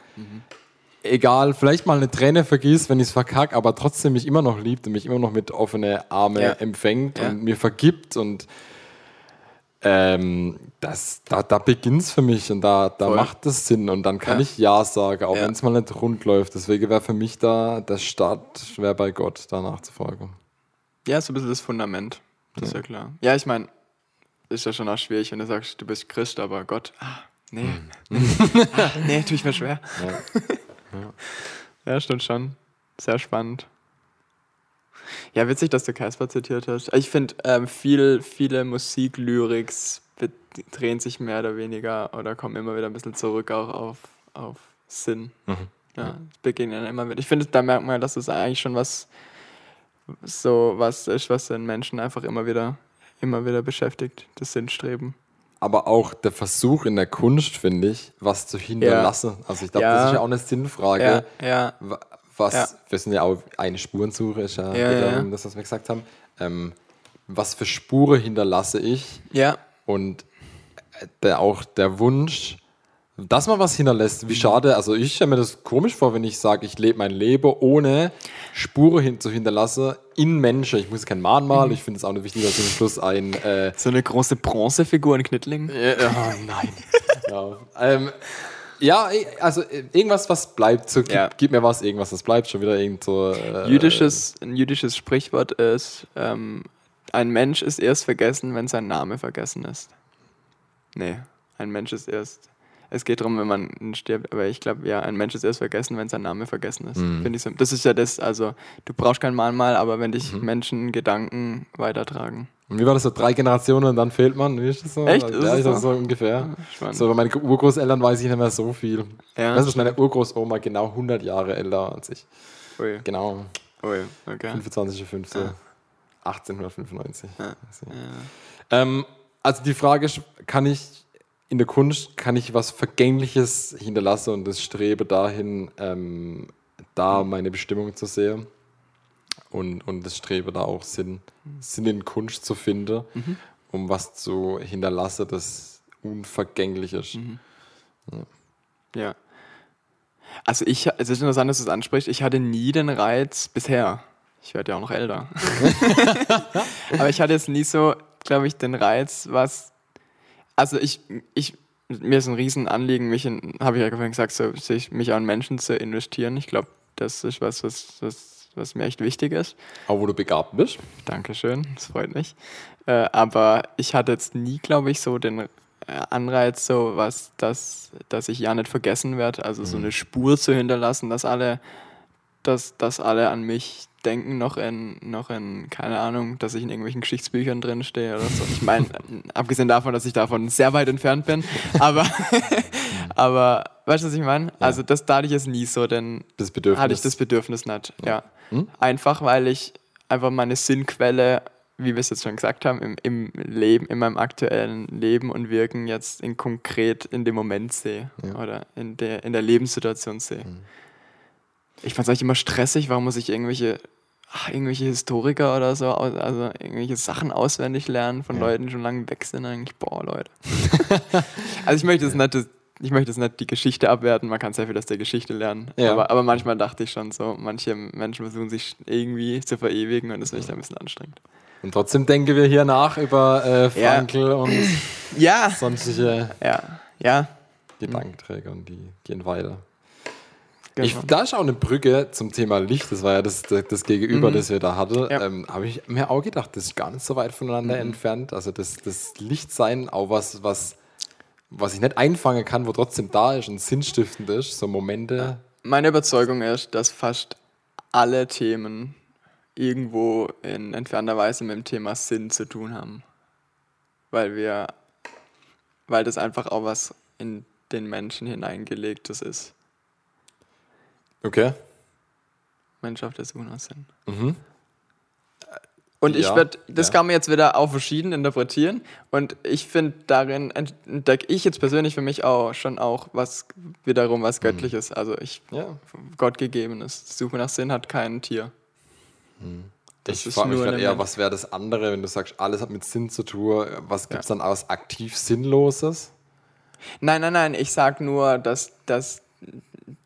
[1.03, 4.59] egal, vielleicht mal eine Träne vergießt, wenn ich es verkacke, aber trotzdem mich immer noch
[4.59, 6.51] liebt und mich immer noch mit offenen Arme Ja.
[6.53, 8.45] empfängt und mir vergibt und
[9.83, 13.15] ähm, das, da, da beginnt es für mich und da, da Voll.
[13.15, 14.41] macht es Sinn und dann kann Ja.
[14.41, 15.43] ich Ja sagen, auch Ja.
[15.43, 16.53] wenn es mal nicht rund läuft.
[16.55, 20.33] Deswegen wäre für mich da der Start, wäre bei Gott danach zu folgen.
[21.07, 22.21] Ja, so ein bisschen das Fundament.
[22.55, 23.11] Das ist ja klar.
[23.21, 23.69] Ja, ich meine,
[24.49, 27.19] ist ja schon auch schwierig, wenn du sagst, du bist Christ, aber Gott, ah,
[27.51, 27.69] nee.
[28.77, 29.79] ah, nee, tue ich mir schwer.
[31.85, 31.99] Ja.
[32.01, 32.55] stimmt schon.
[32.99, 33.65] Sehr spannend.
[35.33, 36.93] Ja, witzig, dass du Casper zitiert hast.
[36.93, 40.01] Ich finde, ähm, viel, viele Musiklyrics
[40.71, 43.97] drehen sich mehr oder weniger oder kommen immer wieder ein bisschen zurück auch auf,
[44.33, 44.57] auf
[44.87, 45.31] Sinn.
[45.95, 47.19] Ja, es begegnen immer wieder.
[47.19, 49.07] Ich finde, da merkt man, dass es eigentlich schon was
[50.23, 52.77] so was ist, was den Menschen einfach immer wieder,
[53.21, 55.13] immer wieder beschäftigt, das Sinnstreben.
[55.59, 59.37] Aber auch der Versuch in der Kunst, finde ich, was zu hinterlassen.
[59.47, 59.93] Also ich glaube, Ja.
[59.95, 61.23] das ist ja auch eine Sinnfrage.
[61.39, 61.47] Ja,
[61.79, 61.97] ja.
[62.37, 62.67] Was, Ja.
[62.89, 65.89] wir sind ja auch eine Spurensuche, ist ja, Ja, geht ja, das, was wir gesagt
[65.89, 66.03] haben.
[66.39, 66.73] Ähm,
[67.27, 69.21] was für Spuren hinterlasse ich?
[69.31, 70.23] Ja, Und
[70.99, 72.57] äh, der, auch der Wunsch,
[73.17, 74.27] dass man was hinterlässt.
[74.29, 77.11] Wie schade, also ich stelle mir das komisch vor, wenn ich sage, ich lebe mein
[77.11, 78.11] Leben ohne
[78.53, 80.79] Spuren hin zu hinterlassen in Menschen.
[80.79, 81.73] Ich muss kein Mahnmal, Mhm.
[81.73, 85.15] ich finde es auch nicht wichtig, dass am Schluss ein äh, so eine große Bronzefigur
[85.17, 85.69] in Knittling.
[85.69, 86.69] ja, oh nein.
[87.29, 87.57] ja.
[87.79, 88.11] Ähm,
[88.81, 89.09] ja,
[89.39, 90.89] also äh, irgendwas, was bleibt.
[90.89, 91.29] So, gib, Ja.
[91.37, 92.49] gib mir was, irgendwas, das bleibt.
[92.49, 93.31] Schon wieder irgend so.
[93.31, 96.63] Äh, Jüdisches, ein jüdisches Sprichwort ist, ähm,
[97.13, 99.89] ein Mensch ist erst vergessen, wenn sein Name vergessen ist.
[100.95, 101.17] Nee,
[101.57, 102.49] ein Mensch ist erst.
[102.93, 105.95] Es geht darum, wenn man stirbt, aber ich glaube, ja, ein Mensch ist erst vergessen,
[105.97, 106.97] wenn sein Name vergessen ist.
[106.97, 107.23] Mhm.
[107.23, 107.49] Finde ich so.
[107.49, 108.53] Das ist ja das, also
[108.83, 112.49] du brauchst kein Mahnmal, aber wenn dich Menschen Gedanken weitertragen.
[112.71, 113.09] Und wie war das so?
[113.09, 114.59] Drei Generationen und dann fehlt man?
[114.61, 115.05] Wie ist das so?
[115.05, 115.29] Echt?
[115.29, 115.91] Ja, Ist es ist das so?
[115.91, 116.55] so ungefähr.
[116.73, 116.95] Spannend.
[116.95, 119.03] So, bei meinen Urgroßeltern weiß ich nicht mehr so viel.
[119.35, 119.55] Ja.
[119.55, 122.25] Das ist meine Urgroßoma genau 100 Jahre älter als ich.
[122.79, 123.43] Ui, Genau,
[123.83, 124.53] ui, okay.
[124.53, 125.49] 25.05.
[126.23, 127.29] 1895.
[127.37, 127.55] Ja.
[127.67, 127.85] Also,
[128.69, 129.05] ähm,
[129.43, 131.03] also die Frage ist, kann ich
[131.49, 136.47] in der Kunst, kann ich was Vergängliches hinterlassen und das strebe dahin, ähm,
[136.95, 138.47] da meine Bestimmung zu sehen
[139.51, 141.21] und, und das strebe da auch Sinn,
[141.59, 143.03] Sinn in Kunst zu finden,
[143.71, 147.17] um was zu hinterlassen, das unvergänglich ist.
[148.95, 149.15] Ja.
[150.45, 154.03] Also ich, es ist interessant, dass du es ansprichst, ich hatte nie den Reiz bisher.
[154.43, 155.27] Ich werde ja auch noch älter.
[156.93, 159.71] Aber ich hatte jetzt nie so, glaube ich, den Reiz, was.
[160.55, 161.01] Also ich,
[161.35, 165.13] ich, mir ist ein Riesenanliegen, mich in, habe ich ja vorhin gesagt, so, sich, mich
[165.13, 166.37] an Menschen zu investieren.
[166.37, 169.55] Ich glaube, das ist was, was, was, was mir echt wichtig ist.
[169.87, 170.77] Auch wo du begabt bist.
[171.05, 172.35] Dankeschön, das freut mich.
[172.85, 175.47] Äh, aber ich hatte jetzt nie, glaube ich, so den äh,
[176.09, 180.53] Anreiz, so was, dass, dass ich ja nicht vergessen werde, also so eine Spur zu
[180.53, 181.59] hinterlassen, dass alle,
[182.43, 186.69] dass, dass alle an mich denken, noch in, noch in, keine Ahnung, dass ich in
[186.69, 188.43] irgendwelchen Geschichtsbüchern drin stehe oder so.
[188.51, 188.87] Ich meine,
[189.35, 191.43] abgesehen davon, dass ich davon sehr weit entfernt bin,
[191.79, 192.05] aber,
[193.15, 194.51] aber weißt du, was ich meine?
[194.59, 196.81] Also das da hatte ich jetzt nie so, denn Das Bedürfnis.
[196.81, 197.93] hatte ich das Bedürfnis nicht.
[198.03, 198.23] Ja.
[198.51, 198.67] Hm?
[198.79, 199.73] Einfach weil ich
[200.09, 201.41] einfach meine Sinnquelle
[201.77, 205.49] wie wir es jetzt schon gesagt haben, im, im Leben, in meinem aktuellen Leben und
[205.49, 208.35] Wirken jetzt in konkret in dem Moment sehe Ja.
[208.35, 210.43] oder in der, in der Lebenssituation sehe.
[210.45, 210.59] Mhm.
[211.81, 213.79] Ich fand es eigentlich immer stressig, warum muss ich irgendwelche,
[214.31, 218.41] ach, irgendwelche Historiker oder so, also irgendwelche Sachen auswendig lernen von Ja.
[218.43, 220.29] Leuten, die schon lange weg sind, eigentlich, boah, Leute.
[221.65, 222.47] also ich möchte es nicht, das-
[222.81, 225.71] ich möchte jetzt nicht die Geschichte abwerten, man kann sehr viel aus der Geschichte lernen.
[225.77, 225.91] Ja.
[225.91, 230.19] Aber, aber manchmal dachte ich schon so, manche Menschen versuchen sich irgendwie zu verewigen und
[230.19, 231.21] das finde ich dann ein bisschen anstrengend.
[231.63, 233.91] Und trotzdem denken wir hier nach über äh, Ja.
[233.95, 234.51] Frankl und
[235.17, 235.51] Ja.
[235.51, 236.63] sonstige Ja,
[236.99, 237.27] ja.
[237.79, 239.57] Gedankenträger und die gehen weiter.
[240.73, 240.85] Genau.
[240.87, 243.83] Ich, da ist auch eine Brücke zum Thema Licht, das war ja das, das, das
[243.83, 244.35] Gegenüber, Mhm.
[244.35, 244.99] das wir da hatten.
[245.09, 245.25] Ja.
[245.25, 247.81] Ähm, Habe ich mir auch gedacht, das ist gar nicht so weit voneinander Mhm.
[247.81, 248.31] entfernt.
[248.33, 250.75] Also das, das Lichtsein, auch was, was,
[251.51, 255.37] was ich nicht einfangen kann, wo trotzdem da ist und sinnstiftend ist, so Momente.
[255.63, 257.35] Meine Überzeugung ist, dass fast
[257.91, 258.95] alle Themen
[259.53, 263.03] irgendwo in entfernter Weise mit dem Thema Sinn zu tun haben.
[264.09, 264.67] Weil wir,
[265.87, 269.53] weil das einfach auch was in den Menschen hineingelegtes ist.
[271.21, 271.53] Okay.
[272.81, 273.85] Mensch auf der Suche nach Sinn.
[274.07, 274.35] Mhm.
[276.01, 276.93] Und ich Ja, werd, das ja.
[276.93, 278.81] kann man jetzt wieder auch verschieden interpretieren.
[279.11, 283.45] Und ich finde, darin entdecke ich jetzt persönlich für mich auch schon auch was
[283.85, 284.91] wiederum was Göttliches.
[284.91, 285.77] Also ich Ja.
[286.17, 287.17] Gott gegebenes.
[287.17, 288.51] Suche nach Sinn hat kein Tier.
[290.03, 292.71] Das ich frage mich gerade eher, was wäre das andere, wenn du sagst, alles hat
[292.71, 293.67] mit Sinn zu tun.
[293.87, 296.11] Was gibt es dann aus aktiv Sinnloses?
[296.99, 299.21] Nein, nein, nein, ich sag nur, dass, dass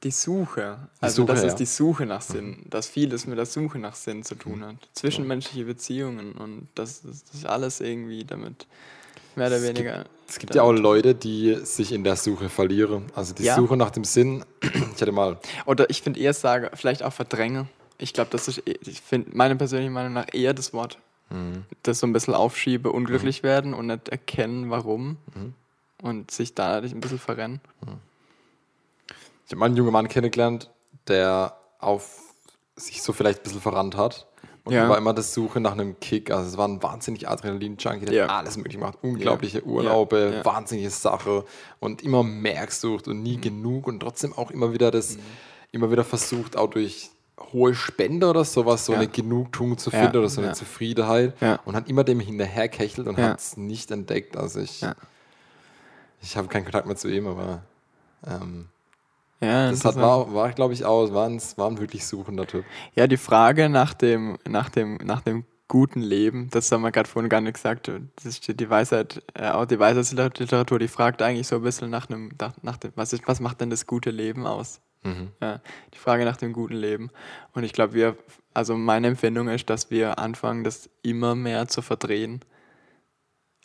[0.04, 1.58] die Suche, also Suche, dass es ja.
[1.58, 4.76] die Suche nach Sinn, dass vieles mit der Suche nach Sinn zu tun hat.
[4.94, 8.68] Zwischenmenschliche Beziehungen und das, das ist alles irgendwie damit
[9.36, 10.06] mehr oder weniger.
[10.28, 13.06] Es gibt ja auch Leute, die sich in der Suche verlieren.
[13.16, 13.56] Also die Ja.
[13.56, 14.44] Suche nach dem Sinn.
[14.96, 17.68] Ich hatte mal Oder ich finde eher sage, vielleicht auch verdränge.
[17.98, 20.98] Ich glaube, das ist, ich finde meiner persönlichen Meinung nach eher das Wort,
[21.30, 21.64] Mhm.
[21.84, 25.54] das so ein bisschen aufschiebe, unglücklich werden und nicht erkennen, warum Mhm.
[26.02, 27.60] und sich da natürlich ein bisschen verrennen.
[29.46, 30.72] Ich habe mal einen jungen Mann kennengelernt,
[31.08, 32.20] der auf
[32.76, 34.28] sich so vielleicht ein bisschen verrannt hat.
[34.64, 34.90] Und Ja.
[34.90, 36.32] war immer das Suche nach einem Kick.
[36.32, 38.24] Also es war ein wahnsinnig Adrenalin-Junkie, der Ja.
[38.24, 38.98] hat alles möglich gemacht.
[39.04, 39.66] Unglaubliche Ja.
[39.66, 40.46] Urlaube, Ja.
[40.46, 41.46] wahnsinnige Sache
[41.80, 43.24] und immer mehr gesucht und Mhm.
[43.24, 45.18] nie genug und trotzdem auch immer wieder das,
[45.72, 47.12] immer wieder versucht, auch durch
[47.52, 50.54] hohe Spende oder sowas, so eine Genugtuung zu finden oder so eine.
[50.54, 51.36] Zufriedenheit
[51.66, 54.36] und hat immer dem hinterherkechelt und hat es nicht entdeckt.
[54.36, 54.84] Also ich,
[56.24, 57.62] ich habe keinen Kontakt mehr zu ihm, aber
[58.26, 58.70] ähm,
[59.46, 62.66] Ja, das hat, war, war glaube ich, auch, war ein, war ein wirklich suchender Typ.
[62.96, 67.10] Ja, die Frage nach dem, nach dem, nach dem guten Leben, das haben wir gerade
[67.10, 67.92] vorhin gar nicht gesagt,
[68.24, 72.10] das steht die Weisheit, äh, auch die Weisheitsliteratur, die fragt eigentlich so ein bisschen nach
[72.10, 74.82] einem, nach, nach dem, was, ist, was macht denn das gute Leben aus?
[75.04, 75.30] Mhm.
[75.42, 75.62] Ja,
[75.94, 77.10] die Frage nach dem guten Leben.
[77.54, 78.18] Und ich glaube, wir,
[78.54, 82.42] also meine Empfindung ist, dass wir anfangen, das immer mehr zu verdrehen.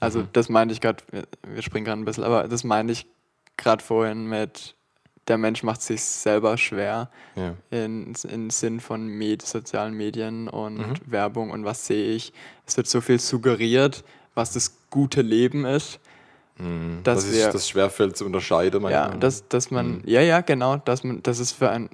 [0.00, 1.02] Also das meinte ich gerade,
[1.46, 3.06] wir springen gerade ein bisschen, aber das meinte ich
[3.58, 4.74] gerade vorhin mit,
[5.30, 7.54] der Mensch macht sich selber schwer Ja.
[7.70, 10.94] in, im Sinn von Med sozialen Medien und Mhm.
[11.06, 12.32] Werbung und was sehe ich.
[12.66, 14.04] Es wird so viel suggeriert,
[14.34, 16.00] was das gute Leben ist.
[16.58, 17.00] Mhm.
[17.04, 18.82] Dass das wir- ist das schwerfällt zu unterscheiden.
[18.90, 20.02] Ja, dass, dass man, Mhm.
[20.04, 21.88] ja, ja, genau, dass man, das ist für ein,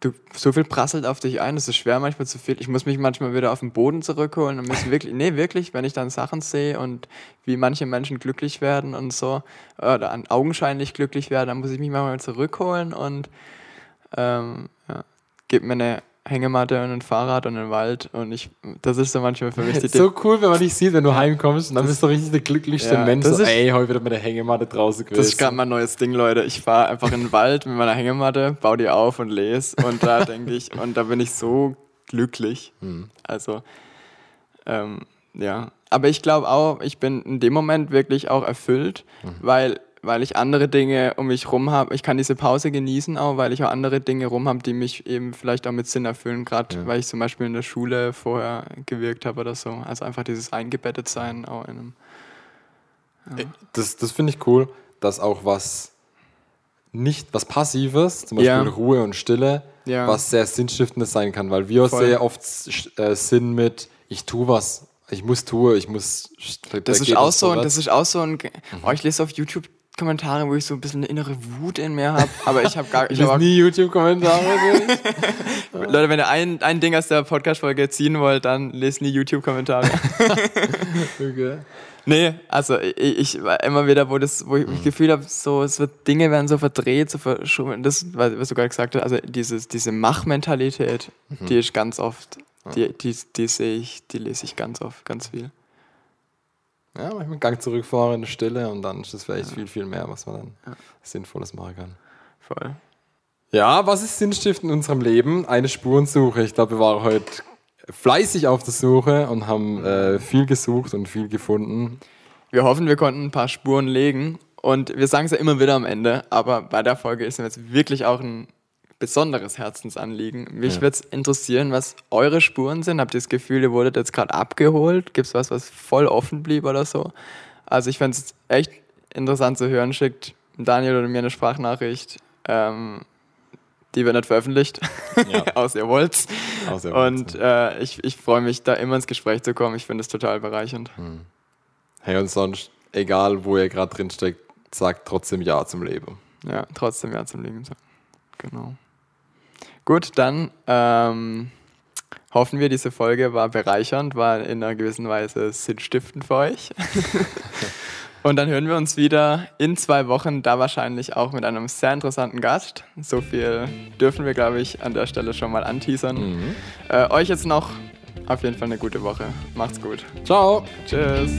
[0.00, 2.60] du, so viel prasselt auf dich ein, das ist schwer manchmal zu viel.
[2.60, 5.84] Ich muss mich manchmal wieder auf den Boden zurückholen und muss wirklich, nee, wirklich, wenn
[5.84, 7.08] ich dann Sachen sehe und
[7.44, 9.42] wie manche Menschen glücklich werden und so,
[9.78, 13.28] oder an, augenscheinlich glücklich werden, dann muss ich mich manchmal zurückholen und
[14.16, 15.04] ähm, ja,
[15.48, 18.50] gib mir eine Hängematte und ein Fahrrad und einen Wald und ich,
[18.82, 21.14] das ist so manchmal für mich die so cool, wenn man dich sieht, wenn du
[21.14, 23.24] heimkommst und dann bist du richtig der glücklichste Ja, Mensch.
[23.24, 25.18] das So, ist- ey, heute wieder mit der Hängematte draußen gewesen.
[25.18, 26.42] Das ist gerade mein neues Ding, Leute.
[26.44, 29.76] Ich fahre einfach in den Wald mit meiner Hängematte, baue die auf und lese.
[29.84, 31.74] Und da denke ich, und da bin ich so
[32.06, 32.74] glücklich.
[32.82, 33.08] Mhm.
[33.26, 33.62] Also,
[34.66, 35.00] ähm,
[35.34, 35.72] ja.
[35.88, 39.28] Aber ich glaube auch, ich bin in dem Moment wirklich auch erfüllt, Mhm.
[39.40, 41.94] weil, weil ich andere Dinge um mich rum habe.
[41.94, 45.06] Ich kann diese Pause genießen auch, weil ich auch andere Dinge rum habe, die mich
[45.06, 46.44] eben vielleicht auch mit Sinn erfüllen.
[46.44, 46.86] Gerade Ja.
[46.86, 49.70] weil ich zum Beispiel in der Schule vorher gewirkt habe oder so.
[49.84, 51.92] Also einfach dieses eingebettet sein auch in einem.
[53.74, 54.68] Das, das finde ich cool,
[55.00, 55.92] dass auch was
[56.92, 58.62] nicht was Passives, zum Beispiel Ja.
[58.62, 60.08] Ruhe und Stille, Ja.
[60.08, 62.04] was sehr Sinnstiftendes sein kann, weil wir Voll.
[62.06, 62.40] sehr oft
[62.98, 66.30] äh, Sinn mit, ich tue was, ich muss tue, ich muss.
[66.72, 68.38] da Das ist auch so, das ist auch so ein.
[68.84, 69.68] Oh, ich lese auf YouTube
[70.00, 72.88] Kommentare, wo ich so ein bisschen eine innere Wut in mir habe, aber ich habe
[72.90, 74.40] gar Ich ich hab nie YouTube-Kommentare.
[75.72, 79.88] Leute, wenn ihr ein, ein Ding aus der Podcast-Folge ziehen wollt, dann lest nie YouTube-Kommentare.
[81.20, 81.58] okay.
[82.06, 84.72] nee, also ich, ich war immer wieder, wo das, wo ich Mhm.
[84.74, 87.82] das Gefühl habe, so, es wird, Dinge werden so verdreht, so verschoben.
[87.82, 91.46] Das, was was du gerade gesagt hast, also dieses, diese Machmentalität, Mhm.
[91.46, 92.38] die ist ganz oft,
[92.74, 95.50] die, die, die sehe ich, die lese ich ganz oft, ganz viel.
[96.96, 99.86] Ja, manchmal einen Gang zurückfahren in der Stille und dann ist das vielleicht viel, viel
[99.86, 100.72] mehr, was man dann Ja.
[101.02, 101.96] Sinnvolles machen kann.
[102.40, 102.74] Voll.
[103.52, 105.46] Ja, was ist sinnstiftend in unserem Leben?
[105.46, 106.42] Eine Spurensuche.
[106.42, 107.42] Ich glaube, wir waren heute
[107.88, 111.98] fleißig auf der Suche und haben äh, viel gesucht und viel gefunden.
[112.50, 115.74] Wir hoffen, wir konnten ein paar Spuren legen und wir sagen es ja immer wieder
[115.74, 118.48] am Ende, aber bei der Folge ist jetzt wirklich auch ein
[119.00, 120.46] besonderes Herzensanliegen.
[120.52, 120.82] Mich Ja.
[120.82, 123.00] würde es interessieren, was eure Spuren sind.
[123.00, 125.12] Habt ihr das Gefühl, ihr wurdet jetzt gerade abgeholt?
[125.14, 127.12] Gibt es was, was voll offen blieb oder so?
[127.66, 128.70] Also ich fände es echt
[129.12, 129.92] interessant zu hören.
[129.92, 133.00] Schickt Daniel oder mir eine Sprachnachricht, ähm,
[133.96, 134.80] die wird nicht veröffentlicht,
[135.28, 135.44] Ja.
[135.56, 136.26] außer ihr wollt's.
[136.68, 139.74] Außer Und äh, ich, ich freue mich, da immer ins Gespräch zu kommen.
[139.76, 140.90] Ich finde es total bereichernd.
[142.02, 144.40] hey, und sonst, egal wo ihr gerade drin steckt,
[144.72, 146.18] sagt trotzdem Ja zum Leben.
[146.44, 147.64] Ja, trotzdem ja zum sagen.
[148.38, 148.74] Genau.
[149.84, 151.50] Gut, dann ähm,
[152.32, 156.70] hoffen wir, diese Folge war bereichernd, war in einer gewissen Weise sinnstiftend für euch.
[158.22, 161.94] Und dann hören wir uns wieder in zwei Wochen, da wahrscheinlich auch mit einem sehr
[161.94, 162.84] interessanten Gast.
[163.00, 163.66] So viel
[163.98, 166.54] dürfen wir, glaube ich, an der Stelle schon mal anteasern.
[166.88, 167.70] Äh, euch jetzt noch
[168.26, 169.24] auf jeden Fall eine gute Woche.
[169.54, 170.04] Macht's gut.
[170.24, 170.64] Ciao!
[170.86, 171.32] Tschüss.